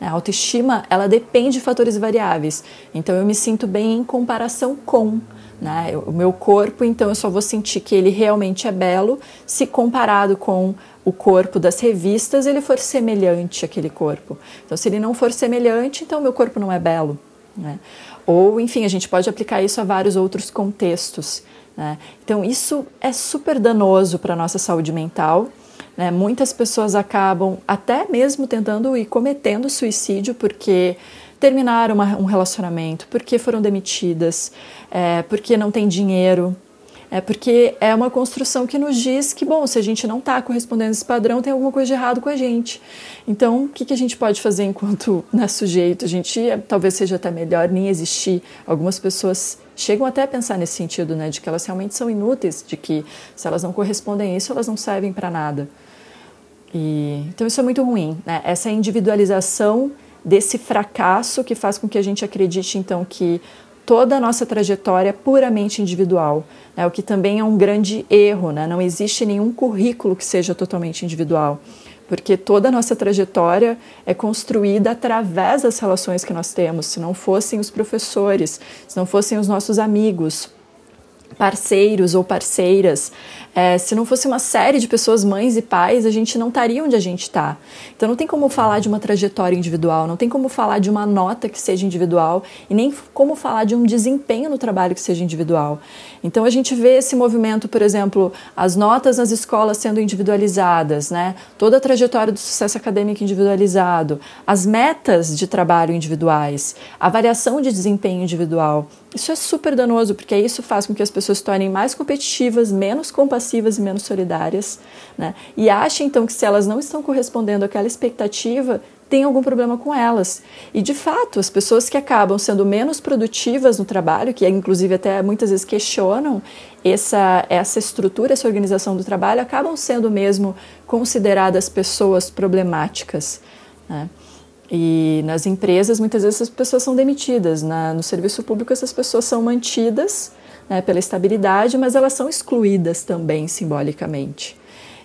A 0.00 0.10
autoestima, 0.12 0.84
ela 0.88 1.06
depende 1.06 1.58
de 1.58 1.60
fatores 1.60 1.98
variáveis. 1.98 2.64
Então, 2.94 3.14
eu 3.14 3.24
me 3.26 3.34
sinto 3.34 3.66
bem 3.66 3.98
em 3.98 4.04
comparação 4.04 4.74
com. 4.76 5.20
Né? 5.60 5.96
O 6.06 6.12
meu 6.12 6.32
corpo, 6.32 6.84
então, 6.84 7.08
eu 7.08 7.14
só 7.14 7.30
vou 7.30 7.42
sentir 7.42 7.80
que 7.80 7.94
ele 7.94 8.10
realmente 8.10 8.66
é 8.66 8.72
belo 8.72 9.18
se 9.46 9.66
comparado 9.66 10.36
com 10.36 10.74
o 11.04 11.12
corpo 11.12 11.58
das 11.58 11.80
revistas 11.80 12.46
ele 12.46 12.60
for 12.60 12.78
semelhante 12.78 13.64
àquele 13.64 13.90
corpo. 13.90 14.38
Então, 14.64 14.76
se 14.76 14.88
ele 14.88 14.98
não 14.98 15.12
for 15.12 15.32
semelhante, 15.32 16.02
então 16.02 16.20
meu 16.20 16.32
corpo 16.32 16.58
não 16.58 16.72
é 16.72 16.78
belo. 16.78 17.18
Né? 17.56 17.78
Ou, 18.26 18.58
enfim, 18.58 18.84
a 18.84 18.88
gente 18.88 19.08
pode 19.08 19.28
aplicar 19.28 19.62
isso 19.62 19.80
a 19.80 19.84
vários 19.84 20.16
outros 20.16 20.50
contextos. 20.50 21.42
Né? 21.76 21.98
Então, 22.24 22.44
isso 22.44 22.86
é 23.00 23.12
super 23.12 23.58
danoso 23.58 24.18
para 24.18 24.32
a 24.32 24.36
nossa 24.36 24.58
saúde 24.58 24.92
mental. 24.92 25.48
Né? 25.96 26.10
Muitas 26.10 26.52
pessoas 26.52 26.94
acabam 26.94 27.58
até 27.68 28.06
mesmo 28.08 28.46
tentando 28.46 28.96
e 28.96 29.04
cometendo 29.04 29.68
suicídio 29.68 30.34
porque 30.34 30.96
terminaram 31.44 31.94
uma, 31.94 32.16
um 32.16 32.24
relacionamento, 32.24 33.06
porque 33.10 33.38
foram 33.38 33.60
demitidas, 33.60 34.50
é, 34.90 35.20
porque 35.20 35.58
não 35.58 35.70
tem 35.70 35.86
dinheiro, 35.86 36.56
é 37.10 37.20
porque 37.20 37.74
é 37.82 37.94
uma 37.94 38.08
construção 38.08 38.66
que 38.66 38.78
nos 38.78 38.96
diz 38.96 39.34
que, 39.34 39.44
bom, 39.44 39.66
se 39.66 39.78
a 39.78 39.82
gente 39.82 40.06
não 40.06 40.20
está 40.20 40.40
correspondendo 40.40 40.88
a 40.88 40.92
esse 40.92 41.04
padrão, 41.04 41.42
tem 41.42 41.52
alguma 41.52 41.70
coisa 41.70 41.88
de 41.88 41.92
errado 41.92 42.22
com 42.22 42.30
a 42.30 42.34
gente. 42.34 42.80
Então, 43.28 43.64
o 43.64 43.68
que, 43.68 43.84
que 43.84 43.92
a 43.92 43.96
gente 43.96 44.16
pode 44.16 44.40
fazer 44.40 44.64
enquanto 44.64 45.22
né, 45.30 45.46
sujeito? 45.46 46.06
A 46.06 46.08
gente 46.08 46.40
é, 46.40 46.56
talvez 46.56 46.94
seja 46.94 47.16
até 47.16 47.30
melhor 47.30 47.68
nem 47.68 47.88
existir. 47.88 48.42
Algumas 48.66 48.98
pessoas 48.98 49.58
chegam 49.76 50.06
até 50.06 50.22
a 50.22 50.26
pensar 50.26 50.56
nesse 50.56 50.72
sentido, 50.72 51.14
né, 51.14 51.28
de 51.28 51.42
que 51.42 51.48
elas 51.48 51.66
realmente 51.66 51.94
são 51.94 52.08
inúteis, 52.08 52.64
de 52.66 52.74
que 52.74 53.04
se 53.36 53.46
elas 53.46 53.62
não 53.62 53.70
correspondem 53.70 54.32
a 54.32 54.36
isso, 54.38 54.50
elas 54.50 54.66
não 54.66 54.78
servem 54.78 55.12
para 55.12 55.30
nada. 55.30 55.68
E, 56.74 57.22
então, 57.28 57.46
isso 57.46 57.60
é 57.60 57.62
muito 57.62 57.82
ruim. 57.82 58.16
Né? 58.24 58.40
Essa 58.44 58.70
individualização 58.70 59.92
desse 60.24 60.56
fracasso 60.58 61.44
que 61.44 61.54
faz 61.54 61.76
com 61.76 61.88
que 61.88 61.98
a 61.98 62.02
gente 62.02 62.24
acredite, 62.24 62.78
então, 62.78 63.04
que 63.08 63.40
toda 63.84 64.16
a 64.16 64.20
nossa 64.20 64.46
trajetória 64.46 65.10
é 65.10 65.12
puramente 65.12 65.82
individual, 65.82 66.44
né? 66.76 66.86
o 66.86 66.90
que 66.90 67.02
também 67.02 67.38
é 67.38 67.44
um 67.44 67.56
grande 67.56 68.06
erro. 68.08 68.50
Né? 68.50 68.66
Não 68.66 68.80
existe 68.80 69.26
nenhum 69.26 69.52
currículo 69.52 70.16
que 70.16 70.24
seja 70.24 70.54
totalmente 70.54 71.04
individual, 71.04 71.60
porque 72.08 72.36
toda 72.36 72.68
a 72.68 72.72
nossa 72.72 72.96
trajetória 72.96 73.78
é 74.06 74.14
construída 74.14 74.92
através 74.92 75.62
das 75.62 75.78
relações 75.78 76.24
que 76.24 76.32
nós 76.32 76.52
temos. 76.52 76.86
Se 76.86 77.00
não 77.00 77.12
fossem 77.12 77.60
os 77.60 77.70
professores, 77.70 78.60
se 78.88 78.96
não 78.96 79.06
fossem 79.06 79.38
os 79.38 79.48
nossos 79.48 79.78
amigos, 79.78 80.50
parceiros 81.34 82.14
ou 82.14 82.22
parceiras, 82.22 83.12
é, 83.54 83.78
se 83.78 83.94
não 83.94 84.04
fosse 84.04 84.26
uma 84.26 84.40
série 84.40 84.80
de 84.80 84.88
pessoas, 84.88 85.22
mães 85.22 85.56
e 85.56 85.62
pais, 85.62 86.04
a 86.04 86.10
gente 86.10 86.36
não 86.36 86.48
estaria 86.48 86.82
onde 86.82 86.96
a 86.96 87.00
gente 87.00 87.22
está. 87.22 87.56
Então 87.96 88.08
não 88.08 88.16
tem 88.16 88.26
como 88.26 88.48
falar 88.48 88.80
de 88.80 88.88
uma 88.88 88.98
trajetória 88.98 89.56
individual, 89.56 90.08
não 90.08 90.16
tem 90.16 90.28
como 90.28 90.48
falar 90.48 90.80
de 90.80 90.90
uma 90.90 91.06
nota 91.06 91.48
que 91.48 91.60
seja 91.60 91.86
individual 91.86 92.42
e 92.68 92.74
nem 92.74 92.92
como 93.12 93.36
falar 93.36 93.64
de 93.64 93.76
um 93.76 93.84
desempenho 93.84 94.50
no 94.50 94.58
trabalho 94.58 94.94
que 94.94 95.00
seja 95.00 95.22
individual. 95.22 95.78
Então 96.22 96.44
a 96.44 96.50
gente 96.50 96.74
vê 96.74 96.96
esse 96.96 97.14
movimento, 97.14 97.68
por 97.68 97.80
exemplo, 97.80 98.32
as 98.56 98.74
notas 98.74 99.18
nas 99.18 99.30
escolas 99.30 99.78
sendo 99.78 100.00
individualizadas, 100.00 101.10
né? 101.10 101.36
toda 101.56 101.76
a 101.76 101.80
trajetória 101.80 102.32
do 102.32 102.38
sucesso 102.38 102.76
acadêmico 102.76 103.22
individualizado, 103.22 104.18
as 104.44 104.66
metas 104.66 105.36
de 105.38 105.46
trabalho 105.46 105.94
individuais, 105.94 106.74
a 106.98 107.08
variação 107.08 107.60
de 107.60 107.70
desempenho 107.70 108.22
individual. 108.22 108.88
Isso 109.14 109.30
é 109.30 109.36
super 109.36 109.76
danoso, 109.76 110.12
porque 110.12 110.36
isso 110.36 110.60
faz 110.60 110.86
com 110.86 110.94
que 110.94 111.02
as 111.02 111.10
pessoas 111.10 111.38
se 111.38 111.44
tornem 111.44 111.70
mais 111.70 111.94
competitivas, 111.94 112.72
menos 112.72 113.12
compassivas 113.12 113.43
e 113.52 113.80
menos 113.80 114.02
solidárias, 114.02 114.78
né? 115.16 115.34
E 115.56 115.68
achem 115.68 116.06
então 116.06 116.26
que 116.26 116.32
se 116.32 116.44
elas 116.44 116.66
não 116.66 116.78
estão 116.78 117.02
correspondendo 117.02 117.64
àquela 117.64 117.86
expectativa, 117.86 118.80
tem 119.08 119.22
algum 119.22 119.42
problema 119.42 119.76
com 119.76 119.94
elas. 119.94 120.42
E 120.72 120.82
de 120.82 120.94
fato, 120.94 121.38
as 121.38 121.50
pessoas 121.50 121.88
que 121.88 121.96
acabam 121.96 122.38
sendo 122.38 122.64
menos 122.64 123.00
produtivas 123.00 123.78
no 123.78 123.84
trabalho, 123.84 124.34
que 124.34 124.48
inclusive 124.48 124.94
até 124.94 125.22
muitas 125.22 125.50
vezes 125.50 125.64
questionam 125.64 126.42
essa, 126.84 127.44
essa 127.48 127.78
estrutura, 127.78 128.32
essa 128.32 128.48
organização 128.48 128.96
do 128.96 129.04
trabalho, 129.04 129.40
acabam 129.40 129.76
sendo 129.76 130.10
mesmo 130.10 130.54
consideradas 130.86 131.68
pessoas 131.68 132.30
problemáticas. 132.30 133.40
Né? 133.88 134.08
E 134.70 135.22
nas 135.24 135.46
empresas, 135.46 136.00
muitas 136.00 136.22
vezes, 136.22 136.42
as 136.42 136.48
pessoas 136.48 136.82
são 136.82 136.96
demitidas. 136.96 137.62
Na, 137.62 137.94
no 137.94 138.02
serviço 138.02 138.42
público, 138.42 138.72
essas 138.72 138.92
pessoas 138.92 139.24
são 139.24 139.42
mantidas 139.42 140.32
né, 140.68 140.80
pela 140.80 140.98
estabilidade, 140.98 141.76
mas 141.76 141.94
elas 141.94 142.12
são 142.12 142.28
excluídas 142.28 143.02
também 143.02 143.48
simbolicamente. 143.48 144.56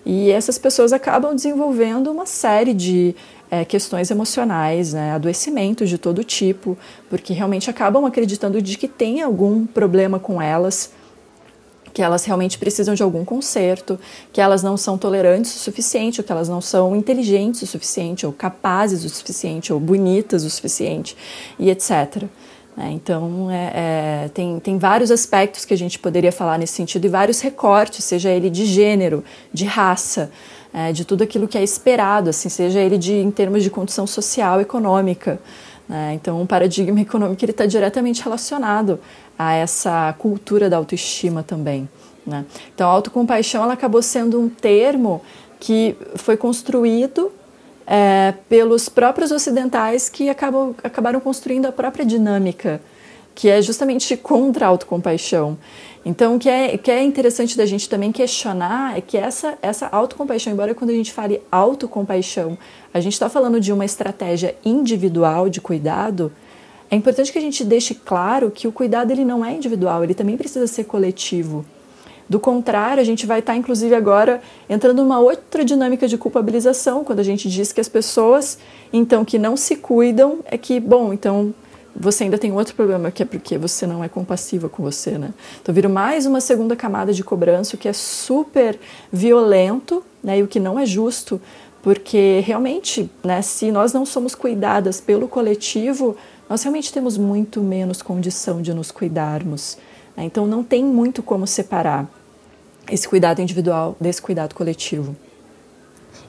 E 0.06 0.32
essas 0.32 0.58
pessoas 0.58 0.94
acabam 0.94 1.36
desenvolvendo 1.36 2.12
uma 2.12 2.26
série 2.26 2.74
de 2.74 3.16
é, 3.52 3.66
questões 3.66 4.10
emocionais, 4.12 4.94
né, 4.94 5.12
adoecimentos 5.12 5.90
de 5.90 5.98
todo 5.98 6.24
tipo, 6.24 6.78
porque 7.10 7.34
realmente 7.34 7.70
acabam 7.70 8.06
acreditando 8.06 8.62
de 8.62 8.78
que 8.78 8.88
tem 8.88 9.22
algum 9.22 9.66
problema 9.66 10.20
com 10.20 10.42
elas, 10.42 10.92
que 11.94 12.02
elas 12.02 12.24
realmente 12.24 12.58
precisam 12.58 12.94
de 12.94 13.04
algum 13.04 13.26
conserto, 13.26 14.00
que 14.32 14.40
elas 14.40 14.62
não 14.62 14.78
são 14.78 14.98
tolerantes 14.98 15.56
o 15.56 15.60
suficiente, 15.60 16.22
ou 16.22 16.26
que 16.26 16.32
elas 16.32 16.48
não 16.48 16.62
são 16.62 16.96
inteligentes 16.96 17.64
o 17.64 17.68
suficiente, 17.68 18.26
ou 18.26 18.32
capazes 18.32 19.04
o 19.04 19.10
suficiente, 19.10 19.74
ou 19.74 19.80
bonitas 19.80 20.44
o 20.44 20.50
suficiente, 20.50 21.18
e 21.58 21.70
etc. 21.70 22.24
Né? 22.80 22.92
Então, 22.94 23.52
é, 23.52 23.72
é, 23.74 24.30
tem, 24.30 24.58
tem 24.58 24.78
vários 24.78 25.12
aspectos 25.12 25.66
que 25.66 25.74
a 25.74 25.78
gente 25.78 26.00
poderia 26.00 26.32
falar 26.32 26.58
nesse 26.58 26.74
sentido 26.74 27.04
e 27.04 27.10
vários 27.10 27.42
recortes, 27.42 28.06
seja 28.06 28.30
ele 28.30 28.50
de 28.50 28.66
gênero, 28.66 29.22
de 29.52 29.66
raça, 29.66 30.32
é, 30.74 30.94
de 30.94 31.04
tudo 31.04 31.22
aquilo 31.22 31.46
que 31.46 31.58
é 31.58 31.64
esperado, 31.64 32.30
assim, 32.30 32.48
seja 32.48 32.80
ele 32.80 32.98
de, 32.98 33.14
em 33.14 33.30
termos 33.32 33.64
de 33.64 33.70
condição 33.70 34.08
social, 34.08 34.62
econômica. 34.62 35.42
Né? 35.90 36.14
Então, 36.14 36.42
o 36.42 36.48
paradigma 36.48 37.02
econômico 37.02 37.44
está 37.44 37.66
diretamente 37.66 38.24
relacionado 38.24 38.98
a 39.38 39.54
essa 39.54 40.16
cultura 40.18 40.70
da 40.70 40.78
autoestima 40.78 41.44
também. 41.44 41.90
Né? 42.26 42.46
Então, 42.74 42.88
a 42.90 42.94
autocompaixão 42.94 43.62
ela 43.62 43.74
acabou 43.74 44.02
sendo 44.02 44.40
um 44.40 44.48
termo 44.48 45.22
que 45.60 45.98
foi 46.16 46.38
construído 46.38 47.30
é, 47.92 48.36
pelos 48.48 48.88
próprios 48.88 49.32
ocidentais 49.32 50.08
que 50.08 50.30
acabam, 50.30 50.76
acabaram 50.84 51.20
construindo 51.20 51.66
a 51.66 51.72
própria 51.72 52.06
dinâmica, 52.06 52.80
que 53.34 53.50
é 53.50 53.60
justamente 53.64 54.16
contra 54.16 54.68
a 54.68 54.70
autocompaixão. 54.70 55.58
Então, 56.06 56.36
o 56.36 56.40
que 56.40 56.48
é, 56.48 56.78
que 56.78 56.92
é 56.92 57.02
interessante 57.04 57.58
da 57.58 57.66
gente 57.66 57.90
também 57.90 58.12
questionar 58.12 58.96
é 58.96 59.02
que 59.02 59.18
essa, 59.18 59.58
essa 59.60 59.88
autocompaixão, 59.88 60.54
embora 60.54 60.76
quando 60.76 60.92
a 60.92 60.94
gente 60.94 61.12
fale 61.12 61.42
autocompaixão, 61.52 62.60
a 62.94 63.00
gente 63.00 63.14
está 63.14 63.28
falando 63.28 63.60
de 63.60 63.74
uma 63.74 63.86
estratégia 63.86 64.56
individual 64.64 65.50
de 65.50 65.60
cuidado, 65.60 66.32
é 66.92 66.96
importante 66.96 67.32
que 67.32 67.40
a 67.40 67.42
gente 67.42 67.64
deixe 67.64 67.96
claro 67.96 68.52
que 68.52 68.68
o 68.68 68.72
cuidado 68.72 69.10
ele 69.10 69.26
não 69.26 69.44
é 69.44 69.52
individual, 69.52 70.04
ele 70.04 70.14
também 70.14 70.38
precisa 70.38 70.68
ser 70.68 70.84
coletivo. 70.84 71.66
Do 72.30 72.40
contrário, 72.40 73.02
a 73.02 73.04
gente 73.04 73.26
vai 73.26 73.40
estar, 73.40 73.56
inclusive, 73.56 73.96
agora 73.96 74.40
entrando 74.70 75.02
numa 75.02 75.20
outra 75.20 75.66
dinâmica 75.66 76.08
de 76.08 76.16
culpabilização, 76.16 77.04
quando 77.04 77.20
a 77.20 77.24
gente 77.24 77.50
diz 77.50 77.74
que 77.74 77.82
as 77.82 77.90
pessoas, 77.90 78.60
então, 78.94 79.26
que 79.26 79.40
não 79.40 79.58
se 79.58 79.76
cuidam, 79.76 80.40
é 80.46 80.56
que, 80.56 80.80
bom, 80.80 81.12
então, 81.12 81.52
você 81.96 82.26
ainda 82.26 82.38
tem 82.38 82.52
outro 82.52 82.76
problema 82.76 83.10
que 83.10 83.24
é 83.24 83.26
porque 83.26 83.58
você 83.58 83.88
não 83.88 84.04
é 84.04 84.08
compassiva 84.08 84.70
com 84.70 84.84
você, 84.84 85.18
né? 85.18 85.34
Então 85.60 85.74
vira 85.74 85.90
mais 85.90 86.28
uma 86.28 86.40
segunda 86.40 86.76
camada 86.76 87.12
de 87.12 87.24
cobrança, 87.24 87.76
o 87.76 87.80
que 87.80 87.88
é 87.88 87.94
super 87.94 88.80
violento, 89.12 90.04
né? 90.24 90.38
E 90.38 90.44
o 90.44 90.48
que 90.48 90.60
não 90.60 90.80
é 90.80 90.86
justo, 90.86 91.42
porque 91.82 92.42
realmente, 92.46 93.10
né, 93.24 93.42
se 93.42 93.72
nós 93.72 93.92
não 93.92 94.06
somos 94.06 94.36
cuidadas 94.36 95.02
pelo 95.02 95.28
coletivo, 95.28 96.16
nós 96.48 96.62
realmente 96.62 96.94
temos 96.94 97.18
muito 97.18 97.62
menos 97.62 98.02
condição 98.02 98.62
de 98.62 98.74
nos 98.74 98.92
cuidarmos. 98.92 99.78
Né? 100.16 100.26
Então 100.26 100.46
não 100.46 100.64
tem 100.64 100.84
muito 100.84 101.24
como 101.24 101.48
separar 101.48 102.08
esse 102.92 103.08
cuidado 103.08 103.42
individual 103.42 103.96
desse 104.00 104.22
cuidado 104.22 104.54
coletivo. 104.56 105.16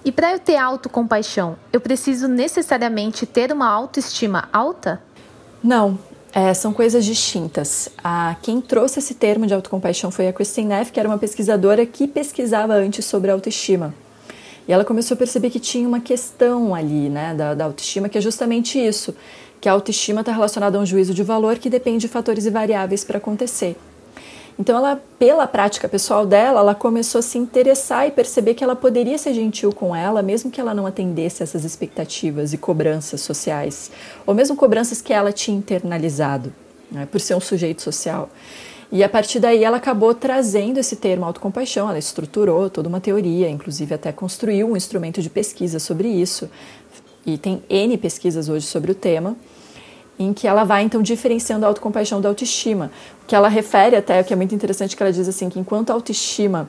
E 0.05 0.11
para 0.11 0.33
eu 0.33 0.39
ter 0.39 0.57
autocompaixão, 0.57 1.57
eu 1.73 1.81
preciso 1.81 2.27
necessariamente 2.27 3.27
ter 3.27 3.53
uma 3.53 3.69
autoestima 3.69 4.49
alta? 4.53 5.03
Não, 5.63 5.99
é, 6.33 6.55
são 6.55 6.73
coisas 6.73 7.05
distintas. 7.05 7.91
A, 8.03 8.37
quem 8.41 8.61
trouxe 8.61 8.99
esse 8.99 9.15
termo 9.15 9.47
de 9.47 9.53
autocompaixão 9.53 10.11
foi 10.11 10.29
a 10.29 10.33
Christine 10.33 10.69
Neff, 10.69 10.93
que 10.93 10.99
era 10.99 11.09
uma 11.09 11.19
pesquisadora 11.19 11.85
que 11.85 12.09
pesquisava 12.09 12.75
antes 12.75 13.05
sobre 13.05 13.31
autoestima. 13.31 13.95
E 14.67 14.73
ela 14.73 14.85
começou 14.85 15.17
a 15.17 15.19
perceber 15.19 15.51
que 15.51 15.59
tinha 15.59 15.87
uma 15.87 16.01
questão 16.01 16.75
ali, 16.75 17.09
né, 17.09 17.35
da, 17.35 17.55
da 17.55 17.65
autoestima, 17.65 18.09
que 18.09 18.17
é 18.17 18.21
justamente 18.21 18.79
isso, 18.79 19.15
que 19.61 19.69
a 19.69 19.73
autoestima 19.73 20.21
está 20.21 20.33
relacionada 20.33 20.79
a 20.79 20.81
um 20.81 20.87
juízo 20.87 21.13
de 21.13 21.23
valor 21.23 21.59
que 21.59 21.69
depende 21.69 22.07
de 22.07 22.09
fatores 22.09 22.47
e 22.47 22.51
variáveis 22.51 23.05
para 23.05 23.19
acontecer. 23.19 23.77
Então, 24.59 24.77
ela, 24.77 25.01
pela 25.19 25.47
prática 25.47 25.89
pessoal 25.89 26.27
dela, 26.27 26.61
ela 26.61 26.75
começou 26.75 27.21
a 27.21 27.23
se 27.23 27.39
interessar 27.39 28.07
e 28.07 28.11
perceber 28.11 28.55
que 28.55 28.63
ela 28.63 28.77
poderia 28.77 29.17
ser 29.17 29.33
gentil 29.33 29.73
com 29.73 29.97
ela, 29.97 30.23
mesmo 30.23 30.51
que 30.51 30.61
ela 30.61 30.75
não 30.75 30.87
atendesse 30.87 31.43
essas 31.43 31.65
expectativas 31.65 32.53
e 32.53 32.59
cobranças 32.59 33.21
sociais, 33.23 33.91
ou 34.27 34.35
mesmo 34.35 34.57
cobranças 34.57 35.01
que 35.01 35.13
ela 35.13 35.33
tinha 35.33 35.57
internalizado, 35.57 36.53
né, 36.91 37.09
por 37.11 37.21
ser 37.21 37.35
um 37.35 37.41
sujeito 37.41 37.81
social. 37.81 38.29
E 38.93 39.05
a 39.05 39.09
partir 39.09 39.39
daí 39.39 39.63
ela 39.63 39.77
acabou 39.77 40.13
trazendo 40.13 40.79
esse 40.79 40.97
termo 40.97 41.25
autocompaixão, 41.25 41.89
ela 41.89 41.99
estruturou 41.99 42.69
toda 42.69 42.89
uma 42.89 43.01
teoria, 43.01 43.49
inclusive 43.49 43.95
até 43.95 44.11
construiu 44.11 44.69
um 44.69 44.77
instrumento 44.77 45.23
de 45.23 45.31
pesquisa 45.31 45.79
sobre 45.79 46.09
isso. 46.09 46.51
E 47.25 47.39
tem 47.39 47.63
N 47.69 47.97
pesquisas 47.99 48.49
hoje 48.49 48.67
sobre 48.67 48.91
o 48.91 48.95
tema, 48.95 49.37
em 50.21 50.35
que 50.35 50.47
ela 50.47 50.65
vai 50.65 50.83
então 50.83 51.01
diferenciando 51.01 51.65
a 51.65 51.69
autocompaixão 51.69 52.21
da 52.21 52.29
autoestima. 52.29 52.91
O 53.25 53.27
que 53.27 53.35
ela 53.35 53.49
refere 53.49 53.97
até, 53.97 54.21
o 54.21 54.25
que 54.25 54.35
é 54.35 54.37
muito 54.37 54.55
interessante, 54.55 54.95
que 54.95 55.03
ela 55.03 55.11
diz 55.11 55.27
assim, 55.27 55.49
que 55.49 55.59
enquanto 55.59 55.91
a 55.91 55.95
autoestima 55.95 56.69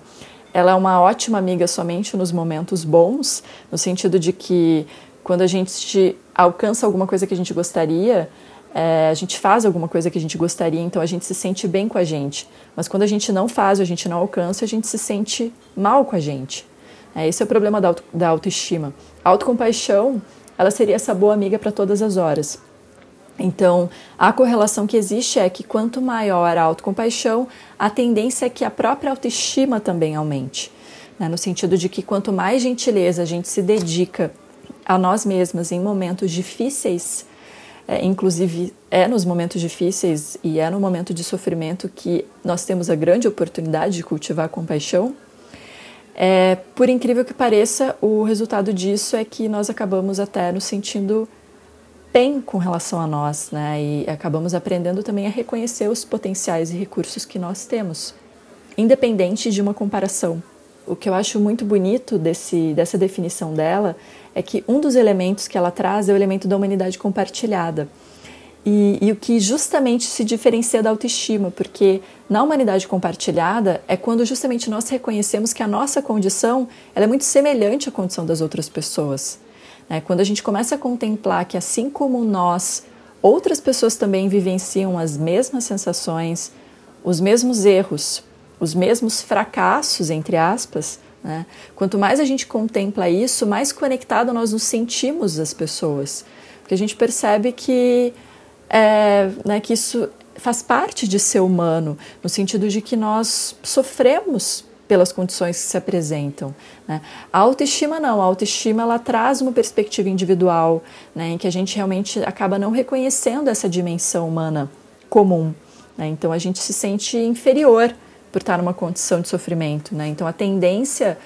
ela 0.53 0.71
é 0.71 0.75
uma 0.75 1.01
ótima 1.01 1.37
amiga 1.37 1.67
somente 1.67 2.15
nos 2.15 2.31
momentos 2.31 2.83
bons, 2.83 3.43
no 3.71 3.77
sentido 3.77 4.17
de 4.17 4.31
que 4.33 4.87
quando 5.23 5.41
a 5.41 5.47
gente 5.47 6.15
alcança 6.33 6.85
alguma 6.85 7.05
coisa 7.05 7.27
que 7.27 7.33
a 7.33 7.37
gente 7.37 7.53
gostaria, 7.53 8.29
é, 8.73 9.09
a 9.09 9.13
gente 9.13 9.37
faz 9.37 9.65
alguma 9.65 9.87
coisa 9.87 10.09
que 10.09 10.17
a 10.17 10.21
gente 10.21 10.37
gostaria, 10.37 10.81
então 10.81 11.01
a 11.01 11.05
gente 11.05 11.25
se 11.25 11.33
sente 11.33 11.67
bem 11.67 11.87
com 11.87 11.97
a 11.97 12.03
gente. 12.03 12.47
Mas 12.75 12.87
quando 12.87 13.03
a 13.03 13.07
gente 13.07 13.31
não 13.31 13.47
faz, 13.47 13.81
a 13.81 13.85
gente 13.85 14.07
não 14.07 14.17
alcança, 14.17 14.63
a 14.63 14.67
gente 14.67 14.87
se 14.87 14.97
sente 14.97 15.53
mal 15.75 16.05
com 16.05 16.15
a 16.15 16.19
gente. 16.19 16.65
É, 17.13 17.27
esse 17.27 17.43
é 17.43 17.45
o 17.45 17.47
problema 17.47 17.81
da, 17.81 17.89
auto, 17.89 18.03
da 18.13 18.29
autoestima. 18.29 18.93
A 19.23 19.29
autocompaixão, 19.29 20.21
ela 20.57 20.71
seria 20.71 20.95
essa 20.95 21.13
boa 21.13 21.33
amiga 21.33 21.59
para 21.59 21.71
todas 21.71 22.01
as 22.01 22.15
horas. 22.15 22.70
Então, 23.39 23.89
a 24.17 24.31
correlação 24.31 24.85
que 24.85 24.97
existe 24.97 25.39
é 25.39 25.49
que 25.49 25.63
quanto 25.63 26.01
maior 26.01 26.57
a 26.57 26.61
autocompaixão, 26.61 27.47
a 27.77 27.89
tendência 27.89 28.45
é 28.45 28.49
que 28.49 28.63
a 28.63 28.69
própria 28.69 29.09
autoestima 29.09 29.79
também 29.79 30.15
aumente. 30.15 30.71
Né? 31.17 31.27
No 31.27 31.37
sentido 31.37 31.77
de 31.77 31.89
que 31.89 32.01
quanto 32.01 32.31
mais 32.31 32.61
gentileza 32.61 33.21
a 33.21 33.25
gente 33.25 33.47
se 33.47 33.61
dedica 33.61 34.31
a 34.85 34.97
nós 34.97 35.25
mesmas 35.25 35.71
em 35.71 35.79
momentos 35.79 36.31
difíceis, 36.31 37.25
é, 37.87 38.03
inclusive 38.05 38.73
é 38.89 39.07
nos 39.07 39.25
momentos 39.25 39.59
difíceis 39.59 40.37
e 40.43 40.59
é 40.59 40.69
no 40.69 40.79
momento 40.79 41.13
de 41.13 41.23
sofrimento 41.23 41.89
que 41.89 42.25
nós 42.43 42.63
temos 42.65 42.89
a 42.89 42.95
grande 42.95 43.27
oportunidade 43.27 43.95
de 43.95 44.03
cultivar 44.03 44.45
a 44.45 44.49
compaixão. 44.49 45.15
É, 46.15 46.57
por 46.75 46.89
incrível 46.89 47.23
que 47.23 47.33
pareça, 47.33 47.95
o 48.01 48.23
resultado 48.23 48.73
disso 48.73 49.15
é 49.15 49.23
que 49.23 49.47
nós 49.47 49.69
acabamos 49.69 50.19
até 50.19 50.51
nos 50.51 50.65
sentindo 50.65 51.27
bem 52.13 52.41
com 52.41 52.57
relação 52.57 52.99
a 52.99 53.07
nós, 53.07 53.49
né? 53.51 53.81
E 53.81 54.09
acabamos 54.09 54.53
aprendendo 54.53 55.01
também 55.01 55.27
a 55.27 55.29
reconhecer 55.29 55.87
os 55.87 56.03
potenciais 56.03 56.71
e 56.71 56.77
recursos 56.77 57.25
que 57.25 57.39
nós 57.39 57.65
temos, 57.65 58.13
independente 58.77 59.49
de 59.49 59.61
uma 59.61 59.73
comparação. 59.73 60.43
O 60.85 60.95
que 60.95 61.07
eu 61.07 61.13
acho 61.13 61.39
muito 61.39 61.63
bonito 61.63 62.17
desse, 62.17 62.73
dessa 62.73 62.97
definição 62.97 63.53
dela 63.53 63.95
é 64.35 64.41
que 64.41 64.63
um 64.67 64.79
dos 64.79 64.95
elementos 64.95 65.47
que 65.47 65.57
ela 65.57 65.71
traz 65.71 66.09
é 66.09 66.13
o 66.13 66.15
elemento 66.15 66.47
da 66.47 66.57
humanidade 66.57 66.97
compartilhada. 66.97 67.87
E, 68.63 68.99
e, 69.01 69.11
o 69.11 69.15
que 69.15 69.39
justamente 69.39 70.03
se 70.03 70.23
diferencia 70.23 70.83
da 70.83 70.91
autoestima, 70.91 71.49
porque 71.49 71.99
na 72.29 72.43
humanidade 72.43 72.87
compartilhada 72.87 73.81
é 73.87 73.97
quando 73.97 74.23
justamente 74.23 74.69
nós 74.69 74.87
reconhecemos 74.87 75.51
que 75.51 75.63
a 75.63 75.67
nossa 75.67 75.99
condição 75.99 76.67
ela 76.93 77.05
é 77.05 77.07
muito 77.07 77.23
semelhante 77.23 77.89
à 77.89 77.91
condição 77.91 78.23
das 78.23 78.39
outras 78.39 78.69
pessoas. 78.69 79.39
Né? 79.91 79.99
Quando 79.99 80.21
a 80.21 80.23
gente 80.23 80.41
começa 80.41 80.75
a 80.75 80.77
contemplar 80.77 81.43
que, 81.43 81.57
assim 81.57 81.89
como 81.89 82.23
nós, 82.23 82.85
outras 83.21 83.59
pessoas 83.59 83.97
também 83.97 84.29
vivenciam 84.29 84.97
as 84.97 85.17
mesmas 85.17 85.65
sensações, 85.65 86.53
os 87.03 87.19
mesmos 87.19 87.65
erros, 87.65 88.23
os 88.57 88.73
mesmos 88.73 89.21
fracassos, 89.21 90.09
entre 90.09 90.37
aspas, 90.37 90.97
né? 91.21 91.45
Quanto 91.75 91.99
mais 91.99 92.19
a 92.19 92.23
gente 92.23 92.47
contempla 92.47 93.09
isso, 93.09 93.45
mais 93.45 93.71
conectado 93.71 94.33
nós 94.33 94.53
nos 94.53 94.63
sentimos 94.63 95.37
as 95.37 95.53
pessoas. 95.53 96.23
Porque 96.61 96.73
a 96.73 96.77
gente 96.77 96.95
percebe 96.95 97.51
que, 97.51 98.13
é, 98.69 99.29
né, 99.45 99.59
que 99.59 99.73
isso 99.73 100.09
faz 100.35 100.63
parte 100.63 101.07
de 101.07 101.19
ser 101.19 101.41
humano, 101.41 101.97
no 102.23 102.29
sentido 102.29 102.69
de 102.69 102.81
que 102.81 102.95
nós 102.95 103.55
sofremos 103.61 104.63
pelas 104.91 105.13
condições 105.13 105.55
que 105.55 105.69
se 105.69 105.77
apresentam. 105.77 106.53
Né? 106.85 106.99
A 107.31 107.39
autoestima 107.39 107.97
não, 107.97 108.21
a 108.21 108.25
autoestima 108.25 108.81
ela 108.81 108.99
traz 108.99 109.39
uma 109.39 109.53
perspectiva 109.53 110.09
individual, 110.09 110.83
né, 111.15 111.29
em 111.29 111.37
que 111.37 111.47
a 111.47 111.49
gente 111.49 111.77
realmente 111.77 112.19
acaba 112.25 112.59
não 112.59 112.71
reconhecendo 112.71 113.49
essa 113.49 113.69
dimensão 113.69 114.27
humana 114.27 114.69
comum. 115.09 115.53
Né? 115.97 116.07
Então 116.07 116.29
a 116.33 116.37
gente 116.37 116.59
se 116.59 116.73
sente 116.73 117.17
inferior 117.17 117.95
por 118.33 118.39
estar 118.39 118.57
numa 118.57 118.73
condição 118.73 119.21
de 119.21 119.29
sofrimento. 119.29 119.95
Né? 119.95 120.09
Então 120.09 120.27
a 120.27 120.33
tendência, 120.33 121.17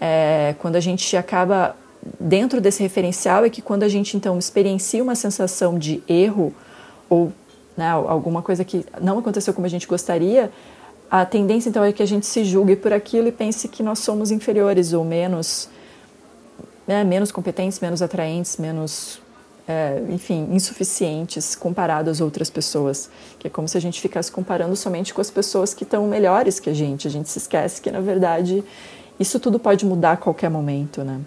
é, 0.00 0.56
quando 0.58 0.74
a 0.74 0.80
gente 0.80 1.16
acaba 1.16 1.76
dentro 2.18 2.60
desse 2.60 2.82
referencial, 2.82 3.44
é 3.44 3.48
que 3.48 3.62
quando 3.62 3.84
a 3.84 3.88
gente 3.88 4.16
então 4.16 4.36
experiencia 4.36 5.00
uma 5.00 5.14
sensação 5.14 5.78
de 5.78 6.02
erro 6.08 6.52
ou 7.08 7.32
né, 7.76 7.88
alguma 7.88 8.42
coisa 8.42 8.64
que 8.64 8.84
não 9.00 9.16
aconteceu 9.16 9.54
como 9.54 9.64
a 9.64 9.70
gente 9.70 9.86
gostaria, 9.86 10.50
a 11.14 11.26
tendência 11.26 11.68
então 11.68 11.84
é 11.84 11.92
que 11.92 12.02
a 12.02 12.06
gente 12.06 12.24
se 12.24 12.42
julgue 12.42 12.74
por 12.74 12.90
aquilo 12.90 13.28
e 13.28 13.32
pense 13.32 13.68
que 13.68 13.82
nós 13.82 13.98
somos 13.98 14.30
inferiores 14.30 14.94
ou 14.94 15.04
menos, 15.04 15.68
né, 16.86 17.04
menos 17.04 17.30
competentes, 17.30 17.78
menos 17.80 18.00
atraentes, 18.00 18.56
menos 18.56 19.20
é, 19.68 20.02
enfim, 20.08 20.48
insuficientes 20.50 21.54
comparado 21.54 22.08
às 22.08 22.22
outras 22.22 22.48
pessoas. 22.48 23.10
Que 23.38 23.48
é 23.48 23.50
como 23.50 23.68
se 23.68 23.76
a 23.76 23.80
gente 23.80 24.00
ficasse 24.00 24.32
comparando 24.32 24.74
somente 24.74 25.12
com 25.12 25.20
as 25.20 25.30
pessoas 25.30 25.74
que 25.74 25.84
estão 25.84 26.06
melhores 26.06 26.58
que 26.58 26.70
a 26.70 26.72
gente. 26.72 27.06
A 27.06 27.10
gente 27.10 27.28
se 27.28 27.36
esquece 27.36 27.82
que, 27.82 27.90
na 27.90 28.00
verdade, 28.00 28.64
isso 29.20 29.38
tudo 29.38 29.58
pode 29.58 29.84
mudar 29.84 30.12
a 30.12 30.16
qualquer 30.16 30.48
momento, 30.48 31.04
né? 31.04 31.20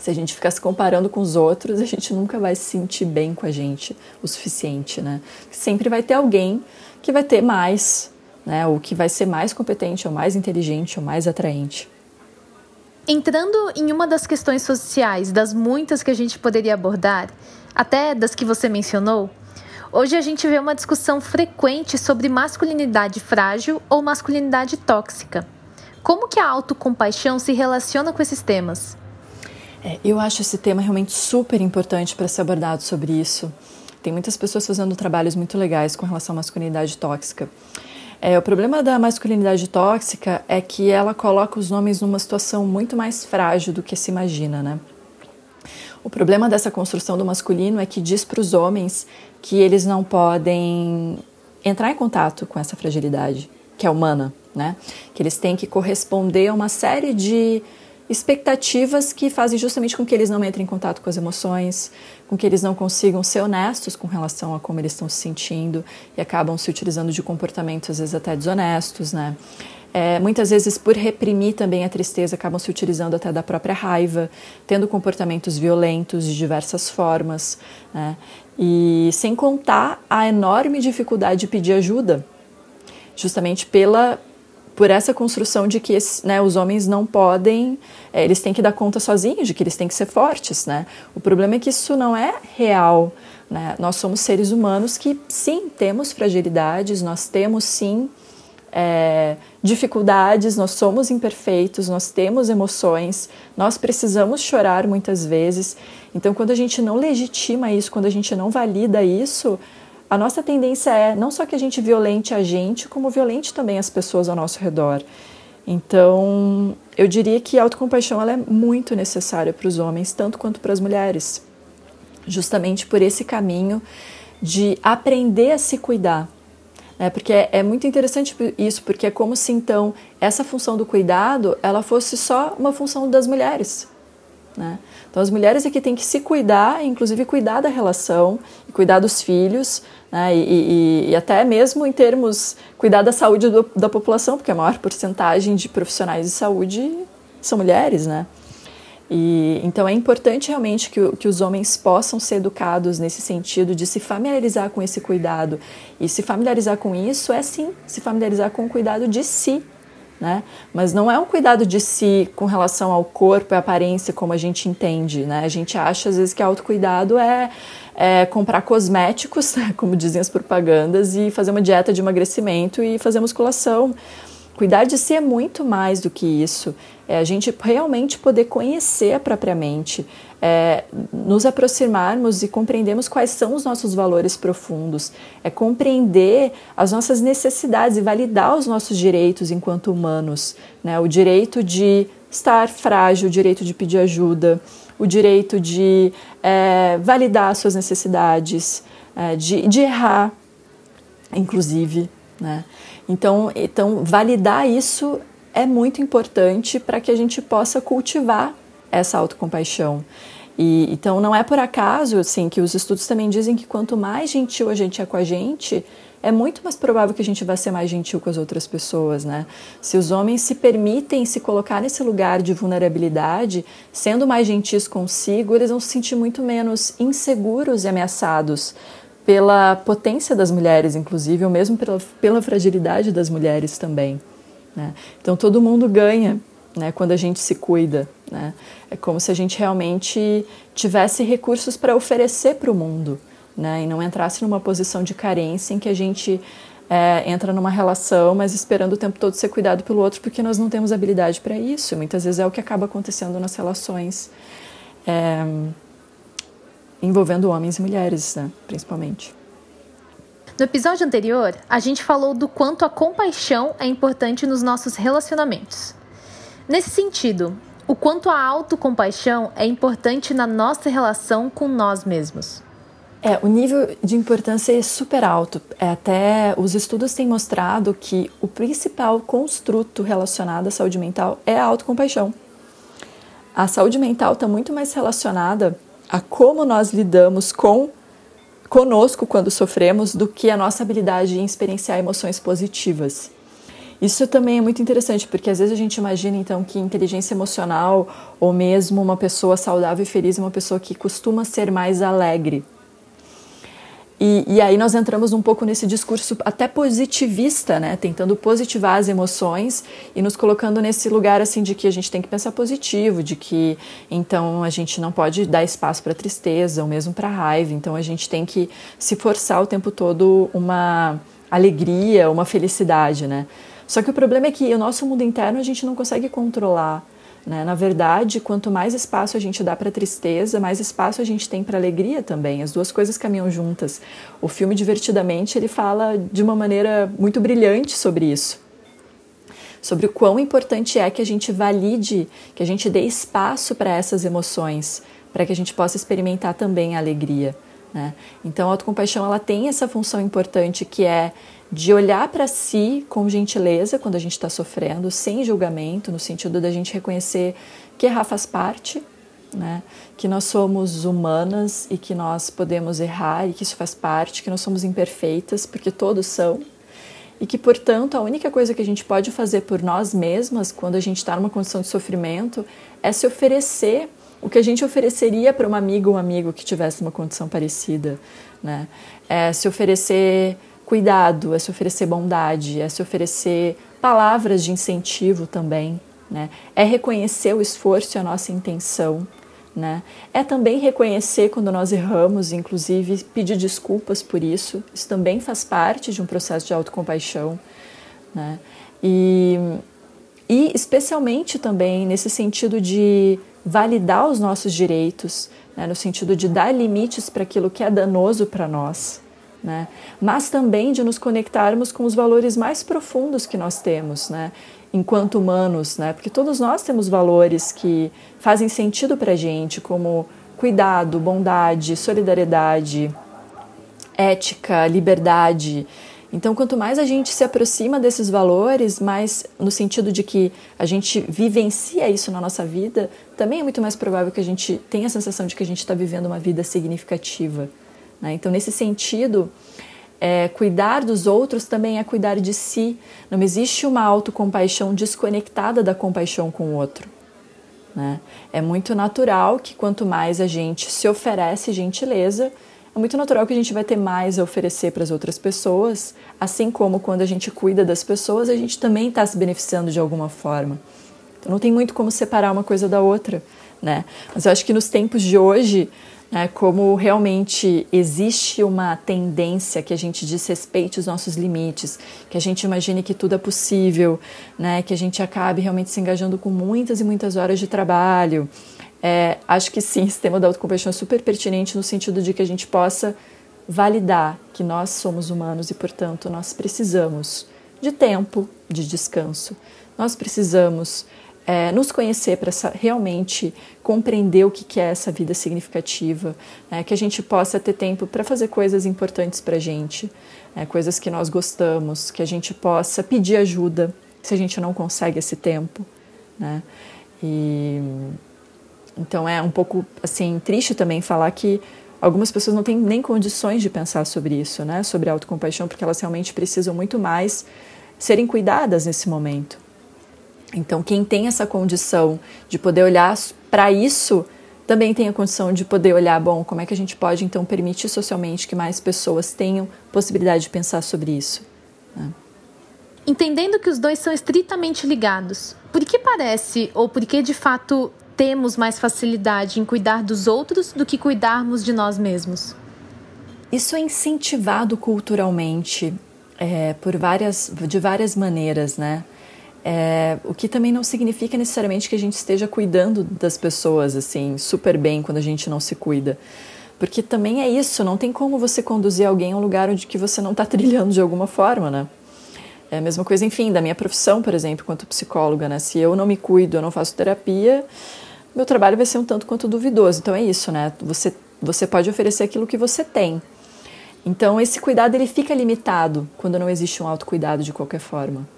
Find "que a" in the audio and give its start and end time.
16.02-16.14, 26.28-26.48, 111.44-111.58, 117.40-117.64, 207.00-207.16, 217.14-217.24, 245.80-245.94, 290.26-290.56, 311.74-311.90, 341.08-341.26, 342.52-342.66, 345.46-345.56, 368.72-368.84, 374.48-374.62, 430.22-430.84, 434.32-434.44, 435.54-435.66, 453.46-453.56, 469.82-469.96, 472.28-472.40, 474.82-474.96, 482.32-482.46, 496.82-496.96, 502.10-502.26, 526.66-526.76, 551.88-551.98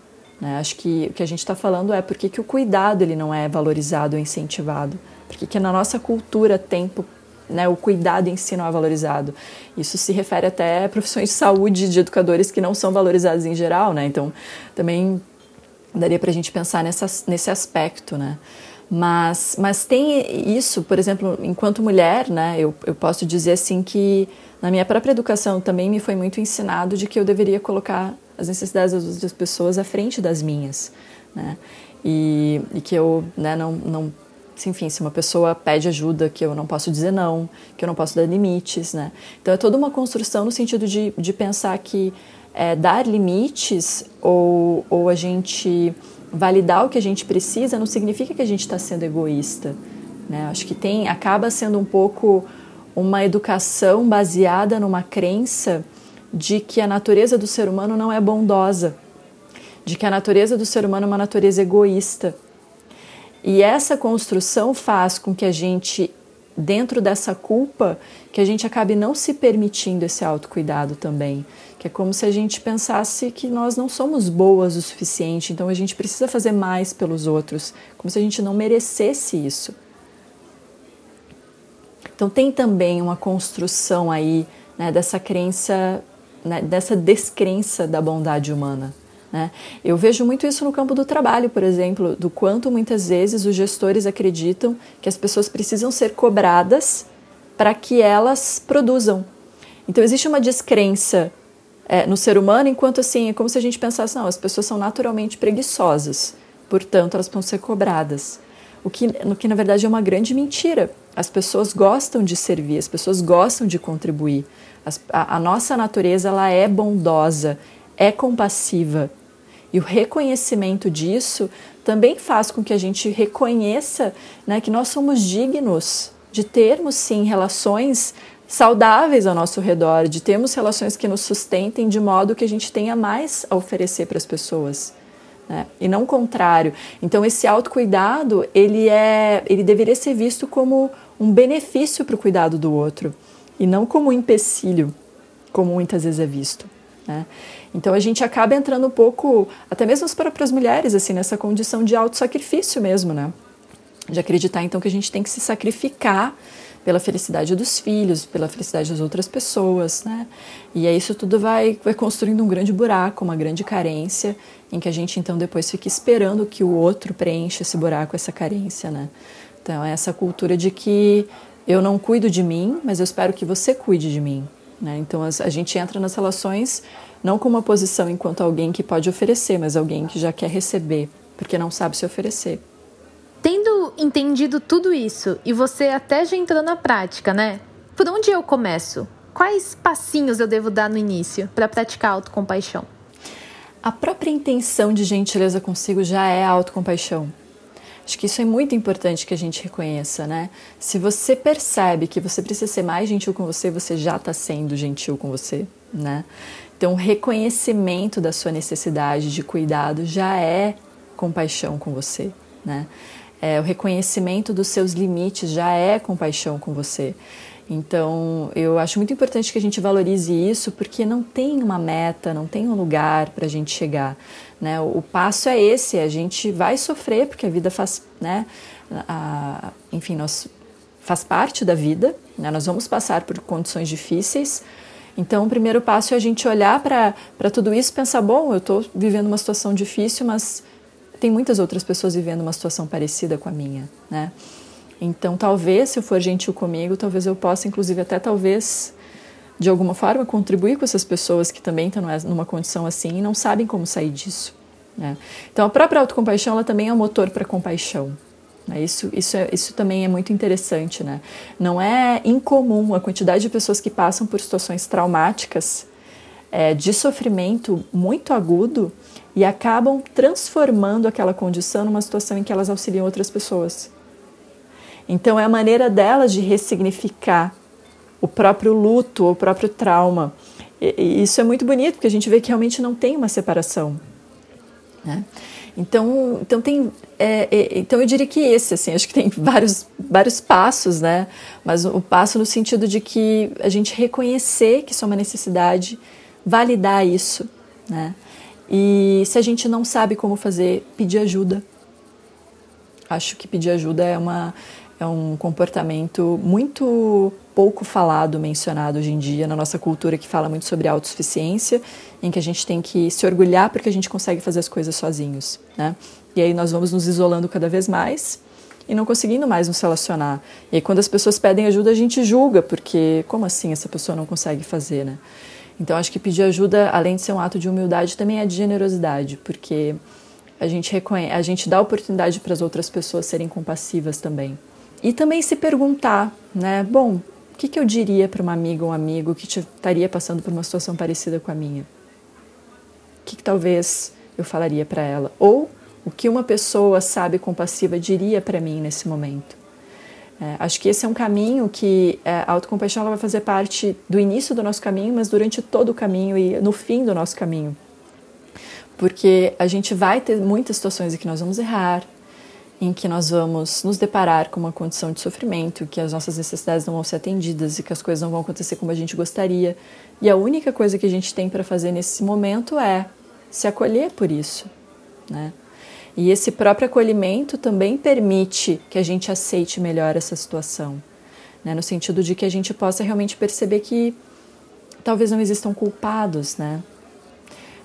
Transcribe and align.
Né? 0.41 0.57
Acho 0.59 0.77
que 0.77 1.09
o 1.11 1.13
que 1.13 1.23
a 1.23 1.27
gente 1.27 1.41
está 1.41 1.57
falando 1.57 1.93
é 1.93 2.01
porque 2.01 2.29
que 2.29 2.41
o 2.41 2.45
cuidado 2.45 3.03
ele 3.03 3.17
não 3.17 3.35
é 3.35 3.49
valorizado 3.49 4.15
ou 4.17 4.23
incentivado. 4.23 4.99
Porque 5.27 5.47
que 5.47 5.59
na 5.59 5.73
nossa 5.73 5.99
cultura 5.99 6.59
tempo 6.59 7.05
né, 7.49 7.67
o 7.67 7.77
cuidado 7.77 8.29
em 8.29 8.37
si 8.37 8.57
não 8.57 8.67
é 8.67 8.71
valorizado. 8.71 9.35
Isso 9.77 9.99
se 9.99 10.13
refere 10.13 10.47
até 10.47 10.85
a 10.85 10.89
profissões 10.89 11.31
de 11.31 11.35
saúde 11.35 11.89
de 11.89 12.01
educadores 12.01 12.51
que 12.51 12.61
não 12.61 12.75
são 12.75 12.93
valorizados 12.93 13.45
em 13.47 13.55
geral, 13.55 13.93
né? 13.93 14.05
Então, 14.05 14.33
também 14.75 15.21
daria 15.95 16.19
para 16.19 16.31
a 16.31 16.33
gente 16.33 16.53
pensar 16.53 16.85
nessa, 16.85 17.07
nesse 17.27 17.51
aspecto, 17.51 18.17
né? 18.19 18.39
Mas, 18.91 19.57
mas 19.59 19.85
tem 19.85 20.57
isso, 20.57 20.83
por 20.83 20.99
exemplo, 20.99 21.39
enquanto 21.43 21.83
mulher, 21.83 22.31
né? 22.31 22.57
Eu, 22.59 22.75
eu 22.87 22.95
posso 22.95 23.27
dizer 23.27 23.53
assim 23.53 23.83
que 23.83 24.27
na 24.63 24.71
minha 24.71 24.85
própria 24.85 25.13
educação 25.13 25.61
também 25.61 25.91
me 25.91 26.01
foi 26.01 26.17
muito 26.17 26.41
ensinado 26.41 26.97
de 26.97 27.07
que 27.07 27.21
eu 27.21 27.25
deveria 27.25 27.61
colocar 27.61 28.15
as 28.39 28.49
necessidades 28.49 28.93
das 28.93 29.05
outras 29.05 29.33
pessoas 29.33 29.77
à 29.77 29.85
frente 29.85 30.23
das 30.23 30.41
minhas, 30.41 30.91
né? 31.35 31.59
E, 32.05 32.63
e 32.75 32.81
que 32.81 32.95
eu 32.95 33.25
né, 33.37 33.57
não, 33.57 33.73
não 33.73 34.13
enfim, 34.67 34.89
se 34.89 35.01
uma 35.01 35.11
pessoa 35.11 35.55
pede 35.55 35.87
ajuda, 35.89 36.29
que 36.29 36.45
eu 36.45 36.55
não 36.55 36.67
posso 36.67 36.91
dizer 36.91 37.13
não, 37.13 37.49
que 37.77 37.85
eu 37.85 37.87
não 37.87 37.95
posso 37.95 38.17
dar 38.17 38.27
limites, 38.27 38.95
né? 38.95 39.13
Então 39.43 39.53
é 39.53 39.57
toda 39.57 39.77
uma 39.77 39.91
construção 39.91 40.45
no 40.45 40.51
sentido 40.51 40.87
de, 40.87 41.13
de 41.17 41.33
pensar 41.33 41.77
que 41.79 42.13
é, 42.55 42.75
dar 42.75 43.07
limites 43.07 44.05
ou, 44.21 44.85
ou 44.89 45.09
a 45.09 45.15
gente 45.15 45.95
validar 46.33 46.85
o 46.85 46.89
que 46.89 46.99
a 46.99 47.03
gente 47.03 47.25
precisa 47.25 47.79
não 47.79 47.87
significa 47.87 48.35
que 48.35 48.43
a 48.43 48.47
gente 48.47 48.61
está 48.61 48.79
sendo 48.79 49.03
egoísta, 49.03 49.75
né? 50.29 50.49
Acho 50.51 50.67
que 50.67 50.75
tem 50.75 51.09
acaba 51.09 51.51
sendo 51.51 51.79
um 51.79 51.85
pouco 51.85 52.45
uma 52.95 53.25
educação 53.25 54.09
baseada 54.09 54.79
numa 54.81 55.03
crença 55.03 55.85
de 56.33 56.61
que 56.61 56.81
a 56.81 56.87
natureza 56.87 57.39
do 57.39 57.47
ser 57.47 57.69
humano 57.69 57.97
não 57.97 58.13
é 58.13 58.21
bondosa, 58.21 58.97
de 59.85 59.97
que 59.97 60.05
a 60.05 60.11
natureza 60.11 60.57
do 60.59 60.67
ser 60.67 60.85
humano 60.85 61.05
é 61.05 61.07
uma 61.07 61.19
natureza 61.19 61.63
egoísta. 61.63 62.35
E 63.43 63.63
essa 63.63 63.97
construção 63.97 64.75
faz 64.75 65.19
com 65.19 65.35
que 65.35 65.45
a 65.45 65.53
gente 65.53 66.11
dentro 66.59 67.01
dessa 67.01 67.37
culpa 67.37 67.97
que 68.33 68.41
a 68.41 68.45
gente 68.45 68.67
acabe 68.67 68.97
não 68.97 69.15
se 69.15 69.35
permitindo 69.35 70.05
esse 70.05 70.25
autocuidado 70.25 70.97
também. 70.97 71.47
Que 71.79 71.87
é 71.87 71.91
como 71.91 72.13
se 72.13 72.27
a 72.27 72.31
gente 72.31 72.61
pensasse 72.61 73.31
que 73.31 73.47
nós 73.47 73.77
não 73.77 73.89
somos 73.89 74.29
boas 74.29 74.75
o 74.77 74.83
suficiente, 74.83 75.53
então 75.53 75.69
a 75.69 75.75
gente 75.75 75.95
precisa 75.95 76.27
fazer 76.27 76.53
mais 76.53 76.93
pelos 76.93 77.27
outros, 77.27 77.73
como 77.97 78.11
se 78.11 78.19
a 78.19 78.23
gente 78.23 78.43
não 78.43 78.53
merecesse 78.53 79.37
isso. 79.37 79.73
Então 82.15 82.29
tem 82.29 82.51
também 82.51 83.01
uma 83.01 83.15
construção 83.15 84.11
aí 84.11 84.45
né, 84.77 84.91
dessa 84.91 85.21
crença, 85.21 86.03
né, 86.45 86.61
dessa 86.61 86.97
descrença 86.97 87.87
da 87.87 88.03
bondade 88.03 88.53
humana. 88.53 88.93
Né? 89.33 89.51
Eu 89.85 89.97
vejo 89.97 90.25
muito 90.25 90.47
isso 90.47 90.65
no 90.65 90.73
campo 90.73 90.95
do 90.95 91.05
trabalho, 91.05 91.51
por 91.51 91.63
exemplo, 91.63 92.17
do 92.17 92.29
quanto 92.29 92.71
muitas 92.71 93.09
vezes 93.09 93.45
os 93.45 93.55
gestores 93.55 94.07
acreditam 94.07 94.77
que 95.01 95.09
as 95.09 95.17
pessoas 95.17 95.49
precisam 95.49 95.91
ser 95.91 96.15
cobradas 96.15 97.07
para 97.57 97.75
que 97.75 98.01
elas 98.01 98.63
produzam. 98.65 99.25
Então 99.89 100.03
existe 100.03 100.29
uma 100.29 100.41
descrença 100.41 101.33
é, 101.89 102.07
no 102.07 102.17
ser 102.17 102.37
humano, 102.37 102.69
enquanto 102.69 103.01
assim 103.01 103.31
é 103.31 103.33
como 103.33 103.49
se 103.49 103.57
a 103.57 103.63
gente 103.63 103.79
pensasse, 103.79 104.15
não, 104.15 104.27
as 104.27 104.37
pessoas 104.37 104.67
são 104.67 104.77
naturalmente 104.77 105.39
preguiçosas, 105.39 106.35
portanto 106.69 107.15
elas 107.15 107.29
vão 107.29 107.41
ser 107.41 107.59
cobradas. 107.59 108.39
O 108.85 108.91
que, 108.91 109.07
no 109.25 109.35
que 109.35 109.49
na 109.49 109.55
verdade 109.55 109.87
é 109.87 109.89
uma 109.89 110.01
grande 110.01 110.35
mentira. 110.35 110.91
As 111.17 111.29
pessoas 111.29 111.73
gostam 111.73 112.23
de 112.23 112.37
servir, 112.37 112.79
as 112.79 112.87
pessoas 112.87 113.21
gostam 113.21 113.67
de 113.67 113.79
contribuir. 113.79 114.45
As, 114.87 115.01
a, 115.13 115.37
a 115.37 115.41
nossa 115.41 115.77
natureza 115.77 116.29
ela 116.29 116.49
é 116.49 116.69
bondosa, 116.69 117.59
é 117.97 118.13
compassiva. 118.13 119.11
E 119.73 119.79
o 119.79 119.83
reconhecimento 119.83 120.91
disso 120.91 121.51
também 121.85 122.17
faz 122.19 122.51
com 122.51 122.63
que 122.63 122.73
a 122.73 122.79
gente 122.79 123.09
reconheça 123.09 124.15
né, 124.47 124.61
que 124.61 124.71
nós 124.71 124.89
somos 124.89 125.21
dignos 125.21 126.13
de 126.31 126.45
termos, 126.45 126.95
sim, 126.95 127.25
relações 127.25 128.15
saudáveis 128.49 129.27
ao 129.27 129.35
nosso 129.35 129.61
redor, 129.61 130.09
de 130.09 130.23
termos 130.23 130.55
relações 130.55 130.97
que 130.97 131.07
nos 131.07 131.21
sustentem 131.21 131.89
de 131.89 132.01
modo 132.01 132.35
que 132.35 132.45
a 132.45 132.49
gente 132.49 132.73
tenha 132.73 132.97
mais 132.97 133.45
a 133.51 133.55
oferecer 133.55 134.07
para 134.07 134.17
as 134.17 134.25
pessoas. 134.25 134.95
Né? 135.47 135.67
E 135.79 135.87
não 135.87 136.03
o 136.05 136.07
contrário. 136.07 136.73
Então, 137.03 137.25
esse 137.25 137.47
autocuidado, 137.47 138.49
ele, 138.55 138.89
é, 138.89 139.45
ele 139.47 139.63
deveria 139.63 139.95
ser 139.95 140.15
visto 140.15 140.47
como 140.47 140.91
um 141.21 141.31
benefício 141.31 142.07
para 142.07 142.15
o 142.15 142.19
cuidado 142.19 142.59
do 142.59 142.73
outro, 142.73 143.15
e 143.61 143.67
não 143.67 143.85
como 143.85 144.09
um 144.09 144.13
empecilho, 144.13 144.95
como 145.53 145.75
muitas 145.75 146.05
vezes 146.05 146.19
é 146.19 146.27
visto. 146.27 146.65
Né? 147.07 147.27
Então 147.75 147.93
a 147.93 147.99
gente 147.99 148.23
acaba 148.23 148.55
entrando 148.55 148.87
um 148.87 148.91
pouco, 148.91 149.49
até 149.71 149.85
mesmo 149.85 150.05
as 150.05 150.15
próprias 150.15 150.51
mulheres, 150.51 150.95
assim, 150.95 151.13
nessa 151.13 151.37
condição 151.37 151.83
de 151.85 151.97
auto-sacrifício 151.97 152.81
mesmo, 152.81 153.13
né? 153.13 153.33
De 154.09 154.21
acreditar 154.21 154.63
então 154.63 154.81
que 154.81 154.89
a 154.89 154.91
gente 154.91 155.11
tem 155.11 155.23
que 155.23 155.29
se 155.29 155.41
sacrificar 155.41 156.35
pela 156.89 156.99
felicidade 156.99 157.55
dos 157.55 157.79
filhos, 157.79 158.25
pela 158.25 158.49
felicidade 158.49 158.91
das 158.91 158.99
outras 158.99 159.29
pessoas, 159.29 160.05
né? 160.05 160.27
E 160.75 160.87
aí 160.87 160.97
isso 160.97 161.15
tudo 161.15 161.39
vai, 161.39 161.79
vai 161.85 161.93
construindo 161.93 162.43
um 162.43 162.49
grande 162.49 162.73
buraco, 162.73 163.27
uma 163.27 163.37
grande 163.37 163.63
carência, 163.63 164.35
em 164.73 164.81
que 164.81 164.89
a 164.89 164.91
gente 164.91 165.21
então 165.21 165.37
depois 165.37 165.71
fica 165.71 165.87
esperando 165.87 166.47
que 166.47 166.65
o 166.65 166.71
outro 166.71 167.13
preencha 167.13 167.61
esse 167.61 167.77
buraco, 167.77 168.17
essa 168.17 168.33
carência, 168.33 168.91
né? 168.91 169.11
Então 169.61 169.85
é 169.85 169.91
essa 169.91 170.15
cultura 170.15 170.57
de 170.57 170.71
que 170.71 171.29
eu 171.67 171.83
não 171.83 171.99
cuido 171.99 172.31
de 172.31 172.43
mim, 172.43 172.81
mas 172.83 173.01
eu 173.01 173.05
espero 173.05 173.35
que 173.35 173.45
você 173.45 173.75
cuide 173.75 174.11
de 174.11 174.19
mim, 174.19 174.49
né? 174.81 174.97
Então 174.97 175.23
a 175.23 175.51
gente 175.51 175.79
entra 175.79 176.01
nas 176.01 176.15
relações 176.15 176.83
não 177.23 177.39
com 177.39 177.51
uma 177.51 177.61
posição 177.61 178.09
enquanto 178.09 178.41
alguém 178.41 178.73
que 178.73 178.83
pode 178.83 179.11
oferecer, 179.11 179.59
mas 179.59 179.77
alguém 179.77 180.07
que 180.07 180.19
já 180.19 180.33
quer 180.33 180.49
receber, 180.49 181.11
porque 181.37 181.59
não 181.59 181.71
sabe 181.71 181.99
se 181.99 182.07
oferecer. 182.07 182.59
Tendo 183.43 183.93
entendido 183.97 184.61
tudo 184.61 184.93
isso 184.93 185.39
e 185.45 185.53
você 185.53 185.89
até 185.89 186.25
já 186.25 186.37
entrou 186.37 186.63
na 186.63 186.77
prática, 186.77 187.33
né? 187.33 187.61
Por 187.97 188.09
onde 188.09 188.31
eu 188.31 188.43
começo? 188.43 189.07
Quais 189.33 189.75
passinhos 189.75 190.41
eu 190.41 190.47
devo 190.47 190.71
dar 190.71 190.91
no 190.91 190.97
início 190.97 191.49
para 191.55 191.69
praticar 191.69 192.13
autocompaixão? 192.13 192.85
A 193.83 193.93
própria 193.93 194.31
intenção 194.31 194.93
de 194.93 195.05
gentileza 195.05 195.61
consigo 195.61 196.03
já 196.03 196.27
é 196.27 196.45
autocompaixão. 196.45 197.33
Acho 198.05 198.19
que 198.19 198.27
isso 198.27 198.41
é 198.41 198.45
muito 198.45 198.75
importante 198.75 199.27
que 199.27 199.35
a 199.35 199.37
gente 199.37 199.63
reconheça, 199.63 200.27
né? 200.27 200.51
Se 200.81 200.99
você 200.99 201.37
percebe 201.37 202.07
que 202.07 202.21
você 202.21 202.43
precisa 202.43 202.73
ser 202.73 202.83
mais 202.83 203.09
gentil 203.09 203.35
com 203.35 203.45
você, 203.45 203.71
você 203.71 203.97
já 203.97 204.17
está 204.17 204.33
sendo 204.33 204.75
gentil 204.77 205.17
com 205.17 205.29
você, 205.31 205.67
né? 205.93 206.25
Então, 206.77 206.93
o 206.93 206.97
reconhecimento 206.97 208.21
da 208.21 208.33
sua 208.33 208.51
necessidade 208.51 209.31
de 209.31 209.43
cuidado 209.43 210.07
já 210.07 210.37
é 210.37 210.75
compaixão 211.17 211.79
com 211.79 211.93
você, 211.93 212.33
né? 212.65 212.87
É, 213.41 213.61
o 213.61 213.63
reconhecimento 213.63 214.53
dos 214.53 214.69
seus 214.69 214.93
limites 214.93 215.51
já 215.51 215.71
é 215.73 215.99
compaixão 215.99 216.59
com 216.59 216.73
você. 216.73 217.15
Então, 217.71 218.51
eu 218.57 218.79
acho 218.79 218.99
muito 218.99 219.13
importante 219.13 219.53
que 219.53 219.59
a 219.59 219.61
gente 219.61 219.79
valorize 219.79 220.33
isso, 220.33 220.73
porque 220.73 221.05
não 221.05 221.23
tem 221.23 221.63
uma 221.63 221.79
meta, 221.79 222.33
não 222.33 222.47
tem 222.47 222.67
um 222.67 222.75
lugar 222.75 223.29
para 223.31 223.45
a 223.45 223.49
gente 223.49 223.71
chegar. 223.71 224.17
Né? 224.59 224.81
O, 224.81 224.99
o, 224.99 225.03
passo 225.03 225.51
é 225.51 225.61
esse: 225.61 225.99
a 225.99 226.09
gente 226.09 226.51
vai 226.51 226.79
sofrer, 226.79 227.27
porque 227.27 227.45
a 227.45 227.51
vida 227.51 227.71
faz, 227.71 228.03
né? 228.19 228.47
A, 229.07 229.71
enfim, 229.93 230.17
nós, 230.17 230.49
faz 231.01 231.23
parte 231.23 231.63
da 231.63 231.75
vida, 231.75 232.17
né? 232.39 232.51
nós 232.51 232.65
vamos 232.65 232.89
passar 232.89 233.23
por 233.23 233.39
condições 233.41 233.87
difíceis. 233.87 234.63
Então, 235.17 235.45
o 235.45 235.49
primeiro 235.49 235.83
passo 235.83 236.15
é 236.15 236.17
a 236.17 236.21
gente 236.21 236.49
olhar 236.49 236.81
para 236.81 237.51
tudo 237.53 237.75
isso 237.75 237.91
e 237.91 237.95
pensar: 237.95 238.23
bom, 238.23 238.53
eu 238.53 238.59
estou 238.59 238.83
vivendo 238.95 239.27
uma 239.27 239.37
situação 239.37 239.75
difícil, 239.75 240.25
mas 240.25 240.63
tem 241.21 241.31
muitas 241.31 241.59
outras 241.59 241.83
pessoas 241.83 242.15
vivendo 242.15 242.41
uma 242.41 242.53
situação 242.53 242.87
parecida 242.87 243.37
com 243.37 243.49
a 243.49 243.53
minha, 243.53 243.89
né? 244.11 244.33
Então, 245.01 245.37
talvez, 245.37 245.91
se 245.91 245.99
eu 245.99 246.03
for 246.03 246.21
gentil 246.21 246.53
comigo, 246.53 246.97
talvez 246.97 247.27
eu 247.27 247.37
possa, 247.37 247.69
inclusive, 247.69 248.01
até 248.01 248.19
talvez, 248.19 248.93
de 249.59 249.71
alguma 249.71 249.95
forma, 249.95 250.27
contribuir 250.27 250.77
com 250.77 250.85
essas 250.85 251.05
pessoas 251.05 251.51
que 251.51 251.63
também 251.63 251.89
estão 251.89 252.03
numa 252.25 252.45
condição 252.45 252.85
assim 252.85 253.19
e 253.19 253.23
não 253.23 253.33
sabem 253.33 253.67
como 253.67 253.87
sair 253.87 254.11
disso. 254.11 254.55
Né? 254.97 255.17
Então, 255.53 255.65
a 255.65 255.71
própria 255.71 256.01
autocompaixão 256.01 256.55
ela 256.55 256.65
também 256.65 256.89
é 256.89 256.93
um 256.93 256.97
motor 256.97 257.31
para 257.31 257.45
compaixão. 257.45 258.17
Né? 258.67 258.83
Isso, 258.83 259.09
isso, 259.13 259.37
é, 259.37 259.49
isso 259.53 259.73
também 259.75 260.05
é 260.05 260.09
muito 260.09 260.33
interessante. 260.33 261.05
Né? 261.05 261.21
Não 261.61 261.81
é 261.81 262.21
incomum 262.25 262.93
a 262.93 263.01
quantidade 263.01 263.43
de 263.43 263.49
pessoas 263.49 263.81
que 263.81 263.91
passam 263.91 264.27
por 264.27 264.41
situações 264.41 264.87
traumáticas 264.89 265.87
é, 266.51 266.75
de 266.75 266.93
sofrimento 266.93 267.85
muito 267.93 268.33
agudo 268.33 268.93
e 269.35 269.45
acabam 269.45 270.03
transformando 270.15 271.07
aquela 271.07 271.33
condição 271.33 271.85
numa 271.85 272.01
situação 272.01 272.39
em 272.39 272.43
que 272.43 272.53
elas 272.53 272.69
auxiliam 272.69 273.05
outras 273.05 273.31
pessoas. 273.31 273.91
Então 275.09 275.39
é 275.39 275.45
a 275.45 275.49
maneira 275.49 275.89
delas 275.89 276.33
de 276.33 276.41
ressignificar 276.41 277.55
o 278.21 278.29
próprio 278.29 278.73
luto, 278.73 279.27
o 279.27 279.35
próprio 279.35 279.69
trauma. 279.69 280.33
E, 280.81 281.23
isso 281.23 281.41
é 281.41 281.45
muito 281.45 281.65
bonito, 281.65 281.95
porque 281.95 282.07
a 282.07 282.11
gente 282.11 282.29
vê 282.29 282.41
que 282.41 282.49
realmente 282.49 282.83
não 282.83 282.95
tem 282.95 283.17
uma 283.17 283.29
separação. 283.29 283.99
Né? 285.05 285.25
Então, 285.77 286.41
então 286.43 286.61
tem, 286.61 286.93
é, 287.19 287.49
é, 287.51 287.79
então 287.79 288.01
eu 288.01 288.07
diria 288.07 288.27
que 288.27 288.41
esse, 288.41 288.75
assim, 288.75 288.93
acho 288.93 289.07
que 289.07 289.15
tem 289.15 289.29
vários, 289.39 289.87
vários 289.99 290.41
passos, 290.41 291.01
né? 291.01 291.29
Mas 291.65 291.85
o 291.85 292.01
passo 292.01 292.39
no 292.39 292.45
sentido 292.45 292.89
de 292.89 293.01
que 293.01 293.53
a 293.61 293.69
gente 293.69 293.95
reconhecer 293.95 294.83
que 294.83 294.93
isso 294.93 295.05
é 295.05 295.07
uma 295.07 295.15
necessidade, 295.17 295.99
validar 296.45 297.07
isso, 297.07 297.49
né? 297.89 298.15
E 298.71 299.23
se 299.27 299.39
a 299.39 299.43
gente 299.43 299.69
não 299.69 299.85
sabe 299.85 300.15
como 300.15 300.37
fazer, 300.37 300.87
pedir 300.97 301.19
ajuda. 301.19 301.63
Acho 303.09 303.37
que 303.37 303.49
pedir 303.49 303.71
ajuda 303.71 304.05
é 304.05 304.19
uma 304.19 304.55
é 305.01 305.07
um 305.07 305.37
comportamento 305.37 306.41
muito 306.43 307.33
pouco 307.55 307.85
falado, 307.85 308.39
mencionado 308.39 308.99
hoje 308.99 309.13
em 309.13 309.19
dia 309.19 309.47
na 309.47 309.55
nossa 309.55 309.79
cultura 309.79 310.19
que 310.19 310.27
fala 310.27 310.49
muito 310.49 310.65
sobre 310.65 310.89
autossuficiência, 310.89 311.81
em 312.21 312.33
que 312.33 312.39
a 312.39 312.43
gente 312.43 312.67
tem 312.67 312.83
que 312.83 313.09
se 313.09 313.25
orgulhar 313.25 313.71
porque 313.71 313.89
a 313.89 313.93
gente 313.93 314.11
consegue 314.11 314.41
fazer 314.41 314.59
as 314.59 314.69
coisas 314.69 314.97
sozinhos, 314.97 315.61
né? 315.77 315.95
E 316.35 316.43
aí 316.43 316.53
nós 316.53 316.73
vamos 316.73 316.93
nos 316.93 317.07
isolando 317.07 317.49
cada 317.49 317.69
vez 317.69 317.87
mais 317.87 318.41
e 318.89 318.95
não 318.95 319.05
conseguindo 319.05 319.47
mais 319.47 319.69
nos 319.69 319.81
relacionar. 319.81 320.43
E 320.73 320.77
aí 320.77 320.83
quando 320.83 320.99
as 320.99 321.07
pessoas 321.07 321.39
pedem 321.39 321.67
ajuda, 321.67 321.91
a 321.91 321.95
gente 321.95 322.25
julga, 322.25 322.61
porque 322.61 323.25
como 323.29 323.45
assim 323.45 323.71
essa 323.71 323.89
pessoa 323.89 324.17
não 324.17 324.27
consegue 324.27 324.65
fazer, 324.65 325.05
né? 325.05 325.19
Então 325.81 325.97
acho 325.97 326.11
que 326.11 326.19
pedir 326.19 326.43
ajuda, 326.43 326.91
além 326.91 327.17
de 327.17 327.23
ser 327.23 327.33
um 327.33 327.41
ato 327.41 327.59
de 327.59 327.69
humildade, 327.69 328.17
também 328.17 328.41
é 328.41 328.47
de 328.47 328.55
generosidade, 328.55 329.37
porque 329.37 329.95
a 330.59 330.67
gente 330.67 330.93
reconhece, 330.93 331.33
a 331.33 331.43
gente 331.43 331.69
dá 331.69 331.81
oportunidade 331.81 332.41
para 332.41 332.53
as 332.53 332.61
outras 332.61 332.91
pessoas 332.91 333.27
serem 333.27 333.49
compassivas 333.49 334.19
também. 334.19 334.59
E 335.03 335.13
também 335.13 335.41
se 335.41 335.55
perguntar, 335.55 336.35
né? 336.53 336.83
Bom, 336.83 337.21
o 337.53 337.57
que, 337.57 337.69
que 337.69 337.79
eu 337.79 337.85
diria 337.85 338.29
para 338.29 338.43
uma 338.43 338.53
amiga 338.53 338.85
ou 338.85 338.91
um 338.91 338.93
amigo 338.93 339.35
que 339.35 339.47
estaria 339.47 340.09
passando 340.09 340.43
por 340.43 340.53
uma 340.53 340.63
situação 340.63 340.97
parecida 340.97 341.39
com 341.39 341.51
a 341.53 341.55
minha? 341.55 341.83
O 341.83 343.25
que, 343.25 343.37
que 343.37 343.43
talvez 343.43 344.13
eu 344.37 344.45
falaria 344.45 344.85
para 344.85 345.03
ela? 345.03 345.33
Ou 345.39 345.71
o 346.05 346.11
que 346.11 346.29
uma 346.29 346.43
pessoa 346.43 347.01
sabe 347.01 347.39
compassiva 347.39 347.99
diria 347.99 348.41
para 348.41 348.61
mim 348.61 348.81
nesse 348.81 349.07
momento? 349.07 349.58
É, 350.41 350.55
acho 350.61 350.81
que 350.81 350.89
esse 350.89 351.05
é 351.05 351.09
um 351.09 351.15
caminho 351.15 351.69
que 351.69 352.21
é, 352.25 352.45
a 352.47 352.53
autocompaixão 352.53 353.05
vai 353.05 353.17
fazer 353.17 353.41
parte 353.41 353.97
do 354.09 354.21
início 354.21 354.55
do 354.55 354.63
nosso 354.63 354.81
caminho, 354.81 355.15
mas 355.15 355.29
durante 355.29 355.61
todo 355.61 355.89
o 355.89 355.95
caminho 355.95 356.39
e 356.39 356.61
no 356.61 356.71
fim 356.71 357.05
do 357.05 357.13
nosso 357.13 357.35
caminho. 357.35 357.77
Porque 358.97 359.53
a 359.59 359.67
gente 359.67 359.95
vai 359.95 360.21
ter 360.21 360.37
muitas 360.37 360.77
situações 360.77 361.15
em 361.15 361.17
que 361.17 361.27
nós 361.27 361.41
vamos 361.41 361.59
errar, 361.59 362.05
em 362.81 362.93
que 362.93 363.09
nós 363.09 363.31
vamos 363.31 363.83
nos 363.83 363.99
deparar 363.99 364.49
com 364.51 364.61
uma 364.61 364.71
condição 364.71 365.11
de 365.11 365.21
sofrimento, 365.21 365.87
que 365.87 366.01
as 366.01 366.13
nossas 366.13 366.37
necessidades 366.37 366.87
não 366.87 366.95
vão 366.95 367.03
ser 367.03 367.17
atendidas 367.17 367.79
e 367.81 367.83
que 367.83 367.93
as 367.93 368.01
coisas 368.01 368.23
não 368.23 368.31
vão 368.31 368.41
acontecer 368.41 368.77
como 368.77 368.93
a 368.93 368.95
gente 368.95 369.17
gostaria. 369.17 369.77
E 370.23 370.31
a 370.31 370.37
única 370.37 370.73
coisa 370.73 370.97
que 370.97 371.07
a 371.07 371.11
gente 371.11 371.35
tem 371.35 371.49
para 371.49 371.65
fazer 371.65 371.91
nesse 371.91 372.23
momento 372.23 372.79
é 372.79 373.07
se 373.51 373.67
acolher 373.67 374.13
por 374.13 374.31
isso, 374.31 374.67
né? 375.29 375.53
E 376.19 376.33
esse 376.33 376.51
próprio 376.51 376.87
acolhimento 376.87 377.57
também 377.57 377.97
permite 377.97 378.81
que 378.91 378.99
a 378.99 379.05
gente 379.05 379.31
aceite 379.31 379.81
melhor 379.81 380.17
essa 380.17 380.35
situação, 380.35 381.01
né? 381.65 381.77
No 381.77 381.83
sentido 381.83 382.25
de 382.25 382.35
que 382.35 382.45
a 382.45 382.49
gente 382.49 382.75
possa 382.75 383.05
realmente 383.05 383.37
perceber 383.37 383.79
que 383.79 384.13
talvez 385.05 385.31
não 385.31 385.41
existam 385.41 385.73
culpados, 385.73 386.57
né? 386.57 386.83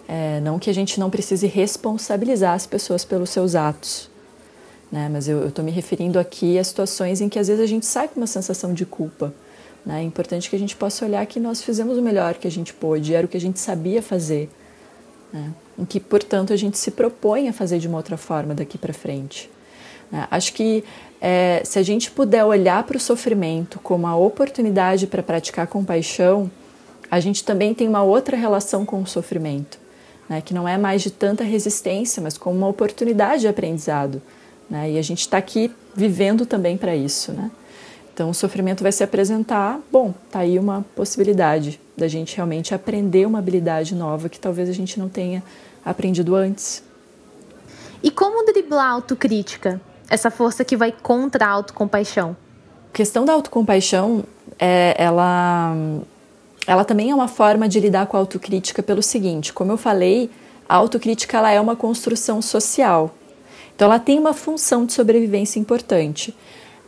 É, 0.08 0.40
não 0.40 0.58
que 0.58 0.68
a 0.68 0.74
gente 0.74 1.00
não 1.00 1.12
precise 1.12 1.46
responsabilizar 1.46 2.56
as 2.56 2.66
pessoas 2.66 3.06
pelos 3.06 3.30
seus 3.30 3.54
atos, 3.54 4.10
né? 4.92 5.08
Mas 5.14 5.28
eu 5.28 5.48
estou 5.50 5.64
me 5.64 5.70
referindo 5.70 6.18
aqui 6.18 6.58
a 6.58 6.64
situações 6.64 7.22
em 7.22 7.30
que 7.30 7.38
às 7.38 7.50
vezes 7.50 7.64
a 7.64 7.68
gente 7.68 7.86
sai 7.86 8.08
com 8.08 8.20
uma 8.20 8.26
sensação 8.26 8.74
de 8.74 8.84
culpa. 8.84 9.32
Né? 9.86 10.00
É 10.00 10.04
importante 10.04 10.50
que 10.50 10.56
a 10.56 10.60
gente 10.60 10.76
possa 10.76 11.06
olhar 11.06 11.24
que 11.28 11.40
nós 11.40 11.62
fizemos 11.62 12.00
o 12.00 12.02
melhor 12.02 12.34
que 12.34 12.48
a 12.48 12.52
gente 12.52 12.74
pôde, 12.74 13.14
era 13.14 13.28
o 13.28 13.30
que 13.30 13.38
a 13.38 13.42
gente 13.42 13.60
sabia 13.60 14.02
fazer. 14.02 14.50
Né? 15.34 15.52
Em 15.80 15.84
que, 15.84 16.00
portanto, 16.00 16.54
a 16.54 16.56
gente 16.56 16.78
se 16.78 16.92
propõe 16.92 17.50
a 17.50 17.54
fazer 17.54 17.80
de 17.80 17.88
uma 17.88 17.98
outra 17.98 18.16
forma 18.16 18.54
daqui 18.54 18.78
para 18.78 18.94
frente. 18.94 19.50
Né? 20.12 20.28
Acho 20.30 20.54
que 20.54 20.84
é, 21.20 21.64
se 21.66 21.80
a 21.80 21.84
gente 21.84 22.12
puder 22.12 22.46
olhar 22.46 22.84
para 22.84 22.96
o 22.96 23.00
sofrimento 23.00 23.80
como 23.80 24.06
a 24.06 24.16
oportunidade 24.16 25.08
para 25.08 25.24
praticar 25.24 25.66
compaixão, 25.66 26.52
a 27.10 27.20
gente 27.20 27.44
também 27.44 27.74
tem 27.74 27.88
uma 27.88 28.04
outra 28.04 28.38
relação 28.38 28.86
com 28.86 29.02
o 29.02 29.08
sofrimento, 29.08 29.80
né? 30.30 30.42
que 30.42 30.54
não 30.54 30.68
é 30.68 30.78
mais 30.78 31.02
de 31.02 31.10
tanta 31.10 31.44
resistência, 31.44 32.22
mas 32.22 32.38
como 32.38 32.56
uma 32.56 32.68
oportunidade 32.68 33.42
de 33.42 33.48
aprendizado. 33.48 34.22
Né? 34.70 34.92
E 34.92 34.98
a 35.00 35.02
gente 35.02 35.22
está 35.22 35.38
aqui 35.38 35.72
vivendo 35.96 36.46
também 36.46 36.78
para 36.78 36.96
isso. 36.96 37.32
Né? 37.32 37.50
Então, 38.14 38.30
o 38.30 38.34
sofrimento 38.34 38.84
vai 38.84 38.92
se 38.92 39.04
apresentar, 39.04 39.80
bom, 39.92 40.14
tá 40.30 40.40
aí 40.40 40.60
uma 40.60 40.86
possibilidade 40.96 41.80
da 41.96 42.08
gente 42.08 42.36
realmente 42.36 42.74
aprender 42.74 43.26
uma 43.26 43.40
habilidade 43.40 43.94
nova 43.94 44.30
que 44.30 44.40
talvez 44.40 44.70
a 44.70 44.74
gente 44.74 45.00
não 45.00 45.08
tenha 45.08 45.44
aprendido 45.86 46.36
antes. 46.36 46.84
E 48.02 48.12
como 48.12 48.46
driblar 48.46 48.86
a 48.86 48.90
autocrítica? 48.90 49.80
Essa 50.10 50.30
força 50.30 50.66
que 50.66 50.76
vai 50.76 50.92
contra 50.92 51.46
a 51.46 51.50
autocompaixão? 51.50 52.36
A 52.90 52.94
questão 52.94 53.26
da 53.26 53.34
autocompaixão, 53.34 54.24
é, 54.60 54.96
ela, 54.98 55.76
ela 56.68 56.84
também 56.84 57.12
é 57.12 57.16
uma 57.16 57.28
forma 57.28 57.68
de 57.68 57.80
lidar 57.80 58.08
com 58.08 58.18
a 58.18 58.20
autocrítica 58.20 58.84
pelo 58.84 59.02
seguinte, 59.02 59.54
como 59.54 59.72
eu 59.72 59.78
falei, 59.78 60.30
a 60.68 60.76
autocrítica 60.76 61.38
ela 61.38 61.52
é 61.52 61.60
uma 61.60 61.76
construção 61.76 62.42
social. 62.42 63.16
Então, 63.76 63.88
ela 63.88 64.00
tem 64.00 64.20
uma 64.20 64.34
função 64.34 64.86
de 64.86 64.94
sobrevivência 64.94 65.60
importante. 65.60 66.36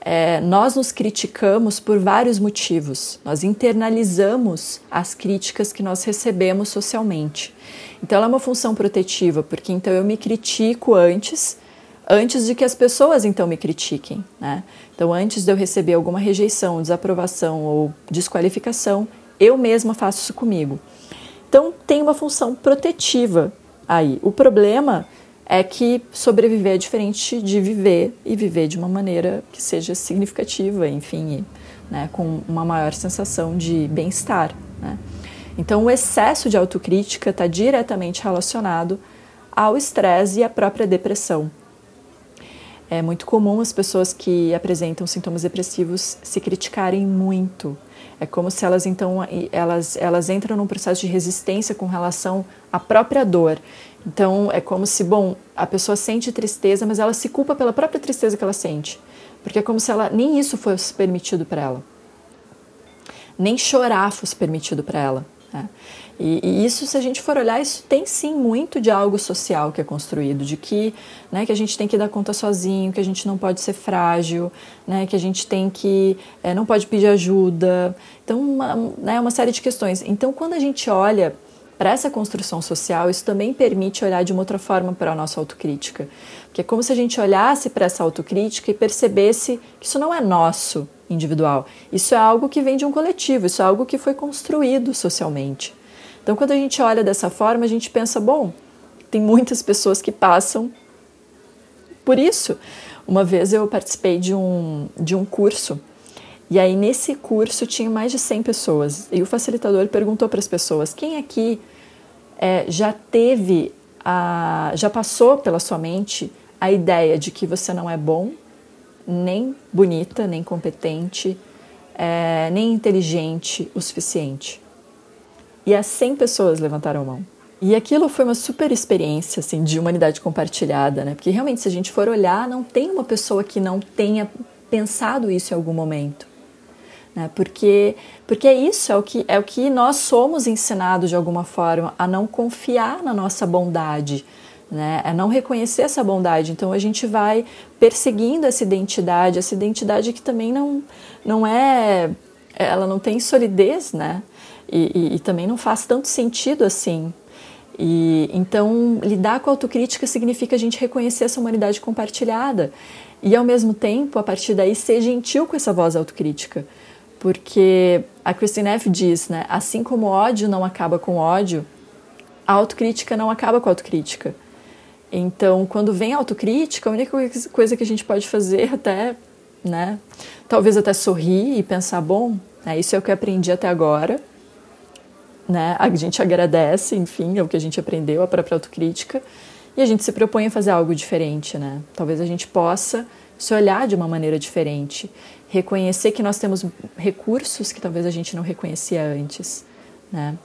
É, 0.07 0.39
nós 0.39 0.75
nos 0.75 0.91
criticamos 0.91 1.79
por 1.79 1.97
vários 1.97 2.37
motivos, 2.37 3.19
nós 3.25 3.43
internalizamos 3.43 4.79
as 4.91 5.15
críticas 5.15 5.73
que 5.73 5.81
nós 5.81 6.03
recebemos 6.03 6.69
socialmente. 6.69 7.51
Então, 8.03 8.17
ela 8.17 8.27
é 8.27 8.29
uma 8.29 8.39
função 8.39 8.75
protetiva, 8.75 9.41
porque 9.41 9.73
então 9.73 9.91
eu 9.91 10.03
me 10.03 10.15
critico 10.15 10.93
antes, 10.93 11.57
antes 12.07 12.45
de 12.45 12.53
que 12.53 12.63
as 12.63 12.75
pessoas 12.75 13.25
então 13.25 13.47
me 13.47 13.57
critiquem. 13.57 14.23
Né? 14.39 14.63
Então, 14.93 15.11
antes 15.11 15.43
de 15.43 15.51
eu 15.51 15.55
receber 15.55 15.93
alguma 15.93 16.19
rejeição, 16.19 16.79
desaprovação 16.83 17.63
ou 17.63 17.91
desqualificação, 18.07 19.07
eu 19.39 19.57
mesma 19.57 19.95
faço 19.95 20.21
isso 20.21 20.35
comigo. 20.35 20.79
Então, 21.49 21.73
tem 21.87 22.03
uma 22.03 22.13
função 22.13 22.53
protetiva 22.53 23.51
aí. 23.87 24.19
O 24.21 24.31
problema 24.31 25.07
é 25.45 25.61
que 25.63 26.01
sobreviver 26.11 26.73
é 26.73 26.77
diferente 26.77 27.41
de 27.41 27.61
viver 27.61 28.17
e 28.25 28.35
viver 28.35 28.67
de 28.67 28.77
uma 28.77 28.87
maneira 28.87 29.43
que 29.51 29.61
seja 29.61 29.93
significativa, 29.93 30.87
enfim, 30.87 31.45
né, 31.89 32.09
com 32.11 32.41
uma 32.47 32.65
maior 32.65 32.93
sensação 32.93 33.55
de 33.55 33.87
bem-estar. 33.87 34.55
Né? 34.81 34.97
Então, 35.57 35.85
o 35.85 35.89
excesso 35.89 36.49
de 36.49 36.57
autocrítica 36.57 37.29
está 37.29 37.47
diretamente 37.47 38.23
relacionado 38.23 38.99
ao 39.51 39.77
estresse 39.77 40.39
e 40.39 40.43
à 40.43 40.49
própria 40.49 40.87
depressão. 40.87 41.49
É 42.89 43.01
muito 43.01 43.25
comum 43.25 43.61
as 43.61 43.73
pessoas 43.73 44.13
que 44.13 44.53
apresentam 44.53 45.07
sintomas 45.07 45.41
depressivos 45.41 46.17
se 46.21 46.39
criticarem 46.39 47.05
muito. 47.05 47.75
É 48.19 48.25
como 48.25 48.51
se 48.51 48.63
elas 48.63 48.85
então 48.85 49.27
elas, 49.51 49.97
elas 49.97 50.29
entram 50.29 50.55
num 50.55 50.67
processo 50.67 51.01
de 51.01 51.07
resistência 51.07 51.73
com 51.73 51.87
relação 51.87 52.45
à 52.71 52.79
própria 52.79 53.25
dor. 53.25 53.57
Então 54.05 54.51
é 54.51 54.61
como 54.61 54.85
se, 54.85 55.03
bom, 55.03 55.35
a 55.55 55.65
pessoa 55.65 55.95
sente 55.95 56.31
tristeza, 56.31 56.85
mas 56.85 56.99
ela 56.99 57.13
se 57.13 57.29
culpa 57.29 57.55
pela 57.55 57.73
própria 57.73 57.99
tristeza 57.99 58.37
que 58.37 58.43
ela 58.43 58.53
sente. 58.53 58.99
Porque 59.43 59.59
é 59.59 59.61
como 59.61 59.79
se 59.79 59.91
ela 59.91 60.09
nem 60.09 60.39
isso 60.39 60.57
fosse 60.57 60.93
permitido 60.93 61.45
para 61.45 61.61
ela. 61.61 61.83
Nem 63.37 63.57
chorar 63.57 64.11
fosse 64.11 64.35
permitido 64.35 64.83
para 64.83 64.99
ela. 64.99 65.25
Né? 65.51 65.69
E, 66.19 66.39
e, 66.41 66.65
isso, 66.65 66.87
se 66.87 66.97
a 66.97 67.01
gente 67.01 67.21
for 67.21 67.37
olhar, 67.37 67.61
isso 67.61 67.83
tem 67.89 68.05
sim 68.05 68.33
muito 68.33 68.79
de 68.79 68.89
algo 68.89 69.19
social 69.19 69.71
que 69.71 69.81
é 69.81 69.83
construído, 69.83 70.45
de 70.45 70.55
que, 70.55 70.93
né, 71.29 71.45
que 71.45 71.51
a 71.51 71.55
gente 71.55 71.77
tem 71.77 71.87
que 71.87 71.97
dar 71.97 72.07
conta 72.07 72.31
sozinho, 72.31 72.91
que 72.93 72.99
a 72.99 73.03
gente 73.03 73.27
não 73.27 73.37
pode 73.37 73.59
ser 73.59 73.73
frágil, 73.73 74.49
né, 74.87 75.05
que 75.05 75.15
a 75.15 75.19
gente 75.19 75.45
tem 75.45 75.69
que 75.69 76.17
é, 76.41 76.53
não 76.53 76.65
pode 76.65 76.87
pedir 76.87 77.07
ajuda. 77.07 77.95
Então, 78.23 78.39
uma, 78.39 78.75
né, 78.97 79.19
uma 79.19 79.31
série 79.31 79.51
de 79.51 79.61
questões. 79.61 80.01
Então, 80.01 80.31
quando 80.31 80.53
a 80.53 80.59
gente 80.59 80.89
olha 80.89 81.35
para 81.77 81.91
essa 81.91 82.09
construção 82.09 82.61
social, 82.61 83.09
isso 83.09 83.25
também 83.25 83.53
permite 83.53 84.05
olhar 84.05 84.23
de 84.23 84.31
uma 84.31 84.41
outra 84.41 84.57
forma 84.57 84.93
para 84.93 85.11
a 85.11 85.15
nossa 85.15 85.39
autocrítica. 85.39 86.07
Porque 86.45 86.61
é 86.61 86.63
como 86.63 86.81
se 86.81 86.91
a 86.91 86.95
gente 86.95 87.19
olhasse 87.19 87.69
para 87.69 87.85
essa 87.85 88.01
autocrítica 88.01 88.71
e 88.71 88.73
percebesse 88.73 89.59
que 89.79 89.85
isso 89.85 89.99
não 89.99 90.13
é 90.13 90.21
nosso 90.21 90.87
individual. 91.09 91.65
Isso 91.91 92.15
é 92.15 92.17
algo 92.17 92.47
que 92.47 92.61
vem 92.61 92.77
de 92.77 92.85
um 92.85 92.91
coletivo, 92.91 93.45
isso 93.45 93.61
é 93.61 93.65
algo 93.65 93.85
que 93.85 93.97
foi 93.97 94.13
construído 94.13 94.93
socialmente. 94.93 95.73
Então, 96.23 96.35
quando 96.35 96.51
a 96.51 96.55
gente 96.55 96.81
olha 96.81 97.03
dessa 97.03 97.29
forma, 97.29 97.65
a 97.65 97.67
gente 97.67 97.89
pensa: 97.89 98.19
bom, 98.19 98.53
tem 99.11 99.21
muitas 99.21 99.61
pessoas 99.61 100.01
que 100.01 100.11
passam 100.11 100.71
por 102.05 102.17
isso. 102.17 102.57
Uma 103.07 103.23
vez 103.23 103.53
eu 103.53 103.67
participei 103.67 104.17
de 104.17 104.33
um, 104.33 104.87
de 104.97 105.15
um 105.15 105.25
curso 105.25 105.79
e 106.49 106.59
aí, 106.59 106.75
nesse 106.75 107.15
curso, 107.15 107.65
tinha 107.65 107.89
mais 107.89 108.11
de 108.11 108.19
100 108.19 108.43
pessoas. 108.43 109.07
E 109.11 109.21
o 109.21 109.25
facilitador 109.25 109.87
perguntou 109.87 110.29
para 110.29 110.39
as 110.39 110.47
pessoas: 110.47 110.93
quem 110.93 111.17
aqui 111.17 111.59
é, 112.37 112.65
já 112.67 112.93
teve, 112.93 113.73
a, 114.03 114.71
já 114.75 114.89
passou 114.89 115.37
pela 115.37 115.59
sua 115.59 115.77
mente 115.77 116.31
a 116.61 116.71
ideia 116.71 117.17
de 117.17 117.31
que 117.31 117.47
você 117.47 117.73
não 117.73 117.89
é 117.89 117.97
bom, 117.97 118.31
nem 119.07 119.55
bonita, 119.73 120.27
nem 120.27 120.43
competente, 120.43 121.37
é, 121.95 122.49
nem 122.51 122.73
inteligente 122.73 123.69
o 123.73 123.81
suficiente? 123.81 124.61
E 125.65 125.73
as 125.73 125.87
100 125.87 126.15
pessoas 126.15 126.59
levantaram 126.59 127.01
a 127.01 127.03
mão. 127.03 127.25
E 127.59 127.73
aquilo 127.73 128.07
foi 128.07 128.23
uma 128.23 128.35
super 128.35 128.71
experiência 128.71 129.39
assim, 129.39 129.63
de 129.63 129.79
humanidade 129.79 130.21
compartilhada, 130.21 131.03
né? 131.03 131.15
Porque 131.15 131.31
realmente, 131.31 131.61
se 131.61 131.67
a 131.67 131.71
gente 131.71 131.91
for 131.91 132.07
olhar, 132.07 132.47
não 132.47 132.63
tem 132.63 132.91
uma 132.91 133.03
pessoa 133.03 133.43
que 133.43 133.59
não 133.59 133.79
tenha 133.79 134.29
pensado 134.69 135.31
isso 135.31 135.51
em 135.51 135.55
algum 135.55 135.73
momento 135.73 136.34
né? 137.15 137.29
Porque 137.33 137.95
porque 138.27 138.47
é 138.47 138.53
isso 138.53 138.91
é 138.91 138.97
o 138.97 139.01
que 139.01 139.23
é 139.27 139.39
o 139.39 139.43
que 139.43 139.69
nós 139.69 139.95
somos 139.97 140.45
ensinados 140.45 141.09
de 141.09 141.15
alguma 141.15 141.43
forma 141.43 141.93
a 141.97 142.05
não 142.05 142.27
confiar 142.27 143.01
na 143.01 143.13
nossa 143.13 143.45
bondade, 143.47 144.25
né? 144.69 145.01
A 145.05 145.13
não 145.13 145.29
reconhecer 145.29 145.83
essa 145.83 146.03
bondade. 146.03 146.51
Então 146.51 146.73
a 146.73 146.77
gente 146.77 147.07
vai 147.07 147.45
perseguindo 147.79 148.45
essa 148.45 148.63
identidade, 148.63 149.39
essa 149.39 149.55
identidade 149.55 150.11
que 150.11 150.21
também 150.21 150.51
não 150.51 150.83
não 151.23 151.47
é 151.47 152.11
ela 152.53 152.85
não 152.85 152.99
tem 152.99 153.19
solidez, 153.19 153.93
né? 153.93 154.21
E, 154.69 154.91
e, 154.93 155.15
e 155.15 155.19
também 155.19 155.47
não 155.47 155.57
faz 155.57 155.85
tanto 155.85 156.07
sentido 156.07 156.63
assim. 156.63 157.13
E 157.77 158.29
então 158.33 158.99
lidar 159.03 159.39
com 159.39 159.49
a 159.49 159.53
autocrítica 159.53 160.07
significa 160.07 160.55
a 160.55 160.59
gente 160.59 160.77
reconhecer 160.79 161.25
essa 161.25 161.39
humanidade 161.39 161.79
compartilhada 161.79 162.71
e 163.21 163.35
ao 163.35 163.43
mesmo 163.43 163.73
tempo, 163.73 164.19
a 164.19 164.23
partir 164.23 164.53
daí, 164.53 164.75
ser 164.75 165.01
gentil 165.01 165.47
com 165.47 165.55
essa 165.55 165.73
voz 165.73 165.95
autocrítica 165.95 166.65
porque 167.25 168.03
a 168.23 168.35
Christine 168.35 168.69
F. 168.69 168.87
diz, 168.87 169.29
né, 169.29 169.47
assim 169.49 169.81
como 169.81 170.05
ódio 170.05 170.47
não 170.47 170.63
acaba 170.63 170.99
com 170.99 171.15
ódio, 171.15 171.65
a 172.45 172.53
autocrítica 172.53 173.17
não 173.17 173.31
acaba 173.31 173.59
com 173.59 173.67
a 173.67 173.71
autocrítica. 173.71 174.35
Então, 175.11 175.65
quando 175.65 175.91
vem 175.91 176.13
a 176.13 176.17
autocrítica, 176.17 176.87
a 176.87 176.93
única 176.93 177.17
coisa 177.51 177.75
que 177.75 177.81
a 177.81 177.85
gente 177.85 178.05
pode 178.05 178.29
fazer 178.29 178.71
até, 178.71 179.15
né, 179.63 179.97
talvez 180.47 180.77
até 180.77 180.93
sorrir 180.93 181.57
e 181.57 181.63
pensar, 181.63 181.99
bom, 181.99 182.37
é, 182.63 182.77
isso 182.77 182.95
é 182.95 182.99
o 182.99 183.01
que 183.01 183.09
eu 183.09 183.15
aprendi 183.15 183.51
até 183.51 183.67
agora, 183.67 184.19
né, 185.49 185.75
a 185.79 185.89
gente 185.95 186.21
agradece, 186.21 186.95
enfim, 186.95 187.39
é 187.39 187.41
o 187.41 187.47
que 187.47 187.57
a 187.57 187.59
gente 187.59 187.79
aprendeu, 187.79 188.21
a 188.21 188.27
própria 188.27 188.55
autocrítica, 188.55 189.19
e 189.75 189.81
a 189.81 189.85
gente 189.87 190.03
se 190.03 190.11
propõe 190.11 190.45
a 190.45 190.51
fazer 190.51 190.69
algo 190.69 190.93
diferente, 190.93 191.57
né, 191.57 191.81
talvez 191.95 192.21
a 192.21 192.25
gente 192.27 192.45
possa 192.45 193.07
se 193.37 193.53
olhar 193.53 193.87
de 193.87 193.95
uma 193.95 194.07
maneira 194.07 194.39
diferente 194.39 195.09
reconhecer 195.47 196.11
que 196.11 196.23
nós 196.23 196.37
temos 196.37 196.65
recursos 196.97 197.71
que 197.71 197.79
talvez 197.79 198.05
a 198.05 198.11
gente 198.11 198.35
não 198.35 198.43
reconhecia 198.43 199.03
antes, 199.03 199.65
né? 200.11 200.37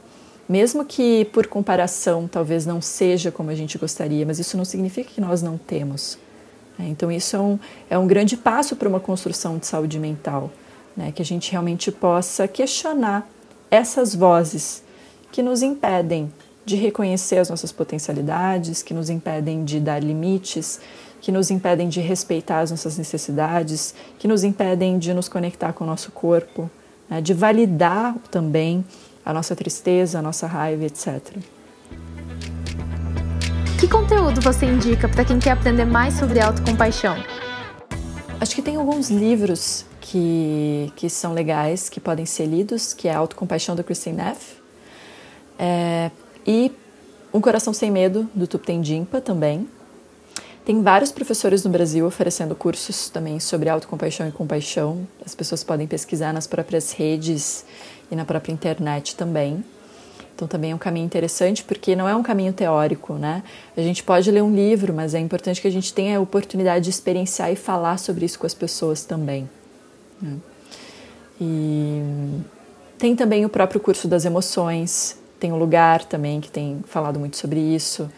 Mesmo 0.48 0.84
que 0.84 1.26
por 1.26 1.46
comparação 1.46 2.26
talvez 2.26 2.66
não 2.66 2.80
seja 2.80 3.30
como 3.30 3.50
a 3.50 3.54
gente 3.54 3.78
gostaria, 3.78 4.26
mas 4.26 4.40
isso 4.40 4.56
não 4.56 4.64
significa 4.64 5.08
que 5.08 5.20
nós 5.20 5.42
não 5.42 5.56
temos. 5.56 6.18
Né? 6.76 6.88
Então, 6.88 7.10
isso 7.10 7.36
é 7.36 7.38
um, 7.38 7.58
é 7.88 7.96
um 7.98 8.06
grande 8.06 8.36
passo 8.36 8.74
para 8.74 8.88
uma 8.88 8.98
construção 8.98 9.58
de 9.58 9.66
saúde 9.66 9.98
mental, 10.00 10.50
né? 10.96 11.12
que 11.12 11.22
a 11.22 11.24
gente 11.24 11.52
realmente 11.52 11.92
possa 11.92 12.48
questionar 12.48 13.28
essas 13.70 14.12
vozes 14.12 14.82
que 15.30 15.40
nos 15.40 15.62
impedem 15.62 16.32
de 16.64 16.74
reconhecer 16.74 17.38
as 17.38 17.48
nossas 17.48 17.70
potencialidades, 17.70 18.82
que 18.82 18.92
nos 18.92 19.08
impedem 19.08 19.64
de 19.64 19.78
dar 19.78 20.02
limites, 20.02 20.80
que 21.20 21.30
nos 21.30 21.50
impedem 21.50 21.88
de 21.88 22.00
respeitar 22.00 22.60
as 22.60 22.70
nossas 22.70 22.96
necessidades, 22.96 23.94
que 24.18 24.26
nos 24.26 24.44
impedem 24.44 24.98
de 24.98 25.12
nos 25.12 25.28
conectar 25.28 25.72
com 25.72 25.84
o 25.84 25.86
nosso 25.86 26.10
corpo, 26.12 26.70
né? 27.08 27.20
de 27.20 27.34
validar 27.34 28.14
também 28.30 28.84
a 29.24 29.32
nossa 29.34 29.54
tristeza, 29.54 30.18
a 30.18 30.22
nossa 30.22 30.46
raiva, 30.46 30.84
etc. 30.84 31.36
Que 33.78 33.88
conteúdo 33.88 34.40
você 34.40 34.66
indica 34.66 35.08
para 35.08 35.24
quem 35.24 35.38
quer 35.38 35.52
aprender 35.52 35.84
mais 35.84 36.14
sobre 36.14 36.40
autocompaixão? 36.40 37.16
Acho 38.40 38.54
que 38.54 38.62
tem 38.62 38.76
alguns 38.76 39.10
livros 39.10 39.84
que, 40.00 40.90
que 40.96 41.10
são 41.10 41.34
legais, 41.34 41.88
que 41.88 42.00
podem 42.00 42.24
ser 42.24 42.46
lidos, 42.46 42.94
que 42.94 43.06
é 43.06 43.14
Autocompaixão 43.14 43.76
do 43.76 43.84
Christine 43.84 44.16
Neff, 44.16 44.56
é, 45.58 46.10
e 46.46 46.72
Um 47.32 47.40
Coração 47.40 47.72
Sem 47.72 47.90
Medo, 47.90 48.28
do 48.34 48.46
Tupten 48.46 48.82
Jimpa 48.82 49.20
também. 49.20 49.68
Tem 50.70 50.84
vários 50.84 51.10
professores 51.10 51.64
no 51.64 51.70
Brasil 51.70 52.06
oferecendo 52.06 52.54
cursos 52.54 53.10
também 53.10 53.40
sobre 53.40 53.68
autocompaixão 53.68 54.28
e 54.28 54.30
compaixão. 54.30 55.04
As 55.26 55.34
pessoas 55.34 55.64
podem 55.64 55.84
pesquisar 55.84 56.32
nas 56.32 56.46
próprias 56.46 56.92
redes 56.92 57.64
e 58.08 58.14
na 58.14 58.24
própria 58.24 58.52
internet 58.52 59.16
também. 59.16 59.64
Então 60.32 60.46
também 60.46 60.70
é 60.70 60.74
um 60.76 60.78
caminho 60.78 61.04
interessante 61.04 61.64
porque 61.64 61.96
não 61.96 62.08
é 62.08 62.14
um 62.14 62.22
caminho 62.22 62.52
teórico, 62.52 63.14
né? 63.14 63.42
A 63.76 63.80
gente 63.80 64.04
pode 64.04 64.30
ler 64.30 64.44
um 64.44 64.54
livro, 64.54 64.94
mas 64.94 65.12
é 65.12 65.18
importante 65.18 65.60
que 65.60 65.66
a 65.66 65.72
gente 65.72 65.92
tenha 65.92 66.18
a 66.18 66.20
oportunidade 66.20 66.84
de 66.84 66.90
experienciar 66.90 67.50
e 67.50 67.56
falar 67.56 67.98
sobre 67.98 68.24
isso 68.24 68.38
com 68.38 68.46
as 68.46 68.54
pessoas 68.54 69.02
também. 69.02 69.50
Né? 70.22 70.36
E 71.40 72.00
tem 72.96 73.16
também 73.16 73.44
o 73.44 73.48
próprio 73.48 73.80
curso 73.80 74.06
das 74.06 74.24
emoções, 74.24 75.18
tem 75.40 75.50
o 75.52 75.56
lugar 75.56 76.04
também 76.04 76.40
que 76.40 76.48
tem 76.48 76.80
falado 76.86 77.18
muito 77.18 77.36
sobre 77.36 77.58
isso. 77.58 78.08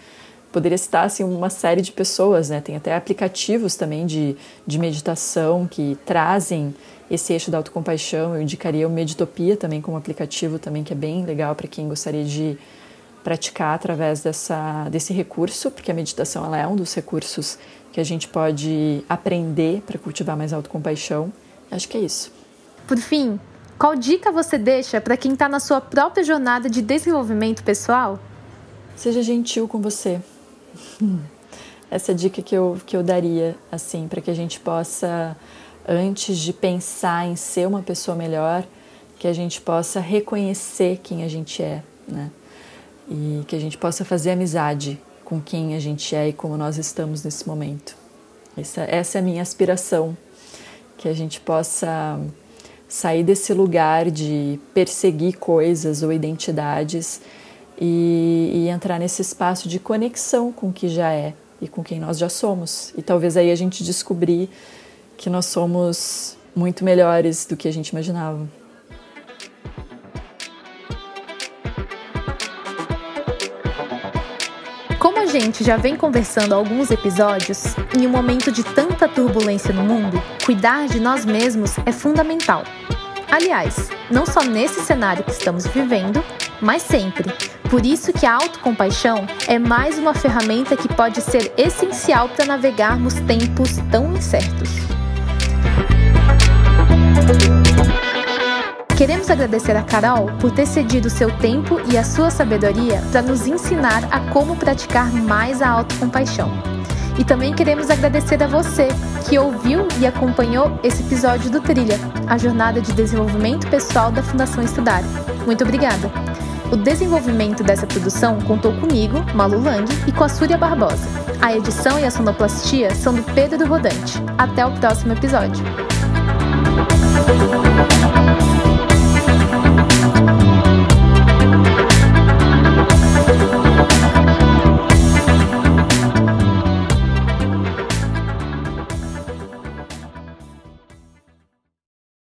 Poderia 0.52 0.76
citar 0.76 1.06
assim, 1.06 1.24
uma 1.24 1.48
série 1.48 1.80
de 1.80 1.90
pessoas, 1.90 2.50
né? 2.50 2.60
Tem 2.60 2.76
até 2.76 2.94
aplicativos 2.94 3.74
também 3.74 4.04
de, 4.04 4.36
de 4.66 4.78
meditação 4.78 5.66
que 5.66 5.96
trazem 6.04 6.74
esse 7.10 7.32
eixo 7.32 7.50
da 7.50 7.58
autocompaixão. 7.58 8.34
Eu 8.34 8.42
indicaria 8.42 8.86
o 8.86 8.90
Meditopia 8.90 9.56
também 9.56 9.80
como 9.80 9.96
aplicativo 9.96 10.58
também 10.58 10.84
que 10.84 10.92
é 10.92 10.96
bem 10.96 11.24
legal 11.24 11.54
para 11.54 11.66
quem 11.66 11.88
gostaria 11.88 12.24
de 12.24 12.58
praticar 13.24 13.74
através 13.74 14.20
dessa, 14.20 14.88
desse 14.90 15.12
recurso, 15.12 15.70
porque 15.70 15.90
a 15.90 15.94
meditação 15.94 16.44
ela 16.44 16.58
é 16.58 16.66
um 16.66 16.76
dos 16.76 16.94
recursos 16.94 17.58
que 17.92 18.00
a 18.00 18.04
gente 18.04 18.28
pode 18.28 19.04
aprender 19.08 19.82
para 19.86 19.98
cultivar 19.98 20.36
mais 20.36 20.52
autocompaixão. 20.52 21.32
Acho 21.70 21.88
que 21.88 21.96
é 21.96 22.00
isso. 22.00 22.32
Por 22.86 22.98
fim, 22.98 23.38
qual 23.78 23.94
dica 23.94 24.30
você 24.30 24.58
deixa 24.58 25.00
para 25.00 25.16
quem 25.16 25.32
está 25.32 25.48
na 25.48 25.60
sua 25.60 25.80
própria 25.80 26.24
jornada 26.24 26.68
de 26.68 26.82
desenvolvimento 26.82 27.62
pessoal? 27.62 28.18
Seja 28.96 29.22
gentil 29.22 29.66
com 29.66 29.80
você. 29.80 30.20
Essa 31.90 32.12
a 32.12 32.14
dica 32.14 32.40
que 32.40 32.54
eu, 32.54 32.78
que 32.86 32.96
eu 32.96 33.02
daria, 33.02 33.54
assim, 33.70 34.08
para 34.08 34.20
que 34.20 34.30
a 34.30 34.34
gente 34.34 34.58
possa, 34.58 35.36
antes 35.86 36.38
de 36.38 36.52
pensar 36.52 37.26
em 37.26 37.36
ser 37.36 37.68
uma 37.68 37.82
pessoa 37.82 38.16
melhor, 38.16 38.64
que 39.18 39.28
a 39.28 39.32
gente 39.32 39.60
possa 39.60 40.00
reconhecer 40.00 41.00
quem 41.02 41.22
a 41.22 41.28
gente 41.28 41.62
é, 41.62 41.82
né? 42.08 42.30
E 43.08 43.44
que 43.46 43.54
a 43.54 43.60
gente 43.60 43.76
possa 43.76 44.04
fazer 44.04 44.30
amizade 44.30 44.98
com 45.22 45.40
quem 45.40 45.74
a 45.74 45.78
gente 45.78 46.16
é 46.16 46.28
e 46.28 46.32
como 46.32 46.56
nós 46.56 46.78
estamos 46.78 47.22
nesse 47.22 47.46
momento. 47.46 47.94
Essa, 48.56 48.82
essa 48.82 49.18
é 49.18 49.20
a 49.20 49.22
minha 49.22 49.42
aspiração 49.42 50.16
que 50.96 51.08
a 51.08 51.12
gente 51.12 51.40
possa 51.40 52.20
sair 52.88 53.22
desse 53.24 53.52
lugar 53.54 54.10
de 54.10 54.58
perseguir 54.74 55.38
coisas 55.38 56.02
ou 56.02 56.12
identidades 56.12 57.20
e, 57.80 58.50
e, 58.54 58.68
entrar 58.68 58.98
nesse 58.98 59.22
espaço 59.22 59.68
de 59.68 59.78
conexão 59.78 60.52
com 60.52 60.68
o 60.68 60.72
que 60.72 60.88
já 60.88 61.12
é 61.12 61.34
e 61.60 61.68
com 61.68 61.82
quem 61.82 61.98
nós 61.98 62.18
já 62.18 62.28
somos. 62.28 62.92
E 62.96 63.02
talvez 63.02 63.36
aí 63.36 63.50
a 63.50 63.56
gente 63.56 63.82
descobrir 63.82 64.48
que 65.16 65.30
nós 65.30 65.46
somos 65.46 66.36
muito 66.54 66.84
melhores 66.84 67.46
do 67.46 67.56
que 67.56 67.68
a 67.68 67.72
gente 67.72 67.88
imaginava. 67.88 68.46
gente 75.32 75.64
já 75.64 75.78
vem 75.78 75.96
conversando 75.96 76.52
há 76.52 76.56
alguns 76.56 76.90
episódios, 76.90 77.64
em 77.98 78.06
um 78.06 78.10
momento 78.10 78.52
de 78.52 78.62
tanta 78.62 79.08
turbulência 79.08 79.72
no 79.72 79.82
mundo, 79.82 80.22
cuidar 80.44 80.86
de 80.88 81.00
nós 81.00 81.24
mesmos 81.24 81.78
é 81.86 81.90
fundamental. 81.90 82.64
Aliás, 83.30 83.88
não 84.10 84.26
só 84.26 84.42
nesse 84.42 84.82
cenário 84.82 85.24
que 85.24 85.30
estamos 85.30 85.66
vivendo, 85.66 86.22
mas 86.62 86.82
sempre. 86.82 87.30
Por 87.68 87.84
isso 87.84 88.12
que 88.12 88.24
a 88.24 88.34
autocompaixão 88.34 89.26
é 89.48 89.58
mais 89.58 89.98
uma 89.98 90.14
ferramenta 90.14 90.76
que 90.76 90.88
pode 90.88 91.20
ser 91.20 91.52
essencial 91.56 92.28
para 92.28 92.46
navegarmos 92.46 93.14
tempos 93.14 93.78
tão 93.90 94.12
incertos. 94.12 94.70
Queremos 98.96 99.28
agradecer 99.28 99.76
a 99.76 99.82
Carol 99.82 100.30
por 100.38 100.52
ter 100.52 100.66
cedido 100.66 101.10
seu 101.10 101.28
tempo 101.38 101.80
e 101.90 101.98
a 101.98 102.04
sua 102.04 102.30
sabedoria 102.30 103.02
para 103.10 103.20
nos 103.20 103.48
ensinar 103.48 104.04
a 104.12 104.20
como 104.30 104.54
praticar 104.54 105.10
mais 105.12 105.60
a 105.60 105.68
autocompaixão. 105.68 106.50
E 107.18 107.24
também 107.24 107.52
queremos 107.52 107.90
agradecer 107.90 108.40
a 108.42 108.46
você 108.46 108.88
que 109.28 109.38
ouviu 109.38 109.88
e 109.98 110.06
acompanhou 110.06 110.78
esse 110.84 111.02
episódio 111.02 111.50
do 111.50 111.60
Trilha, 111.60 111.98
a 112.28 112.38
jornada 112.38 112.80
de 112.80 112.92
desenvolvimento 112.92 113.66
pessoal 113.68 114.12
da 114.12 114.22
Fundação 114.22 114.62
Estudar. 114.62 115.02
Muito 115.46 115.64
obrigada! 115.64 116.31
O 116.72 116.76
desenvolvimento 116.76 117.62
dessa 117.62 117.86
produção 117.86 118.40
contou 118.40 118.72
comigo, 118.72 119.22
Malu 119.34 119.62
Lang, 119.62 119.84
e 120.06 120.10
com 120.10 120.24
a 120.24 120.28
Súria 120.28 120.56
Barbosa. 120.56 121.06
A 121.42 121.54
edição 121.54 121.98
e 121.98 122.04
a 122.06 122.10
sonoplastia 122.10 122.94
são 122.94 123.12
do 123.12 123.22
Pedro 123.34 123.68
Rodante. 123.68 124.14
Até 124.38 124.64
o 124.64 124.72
próximo 124.72 125.12
episódio. 125.12 125.62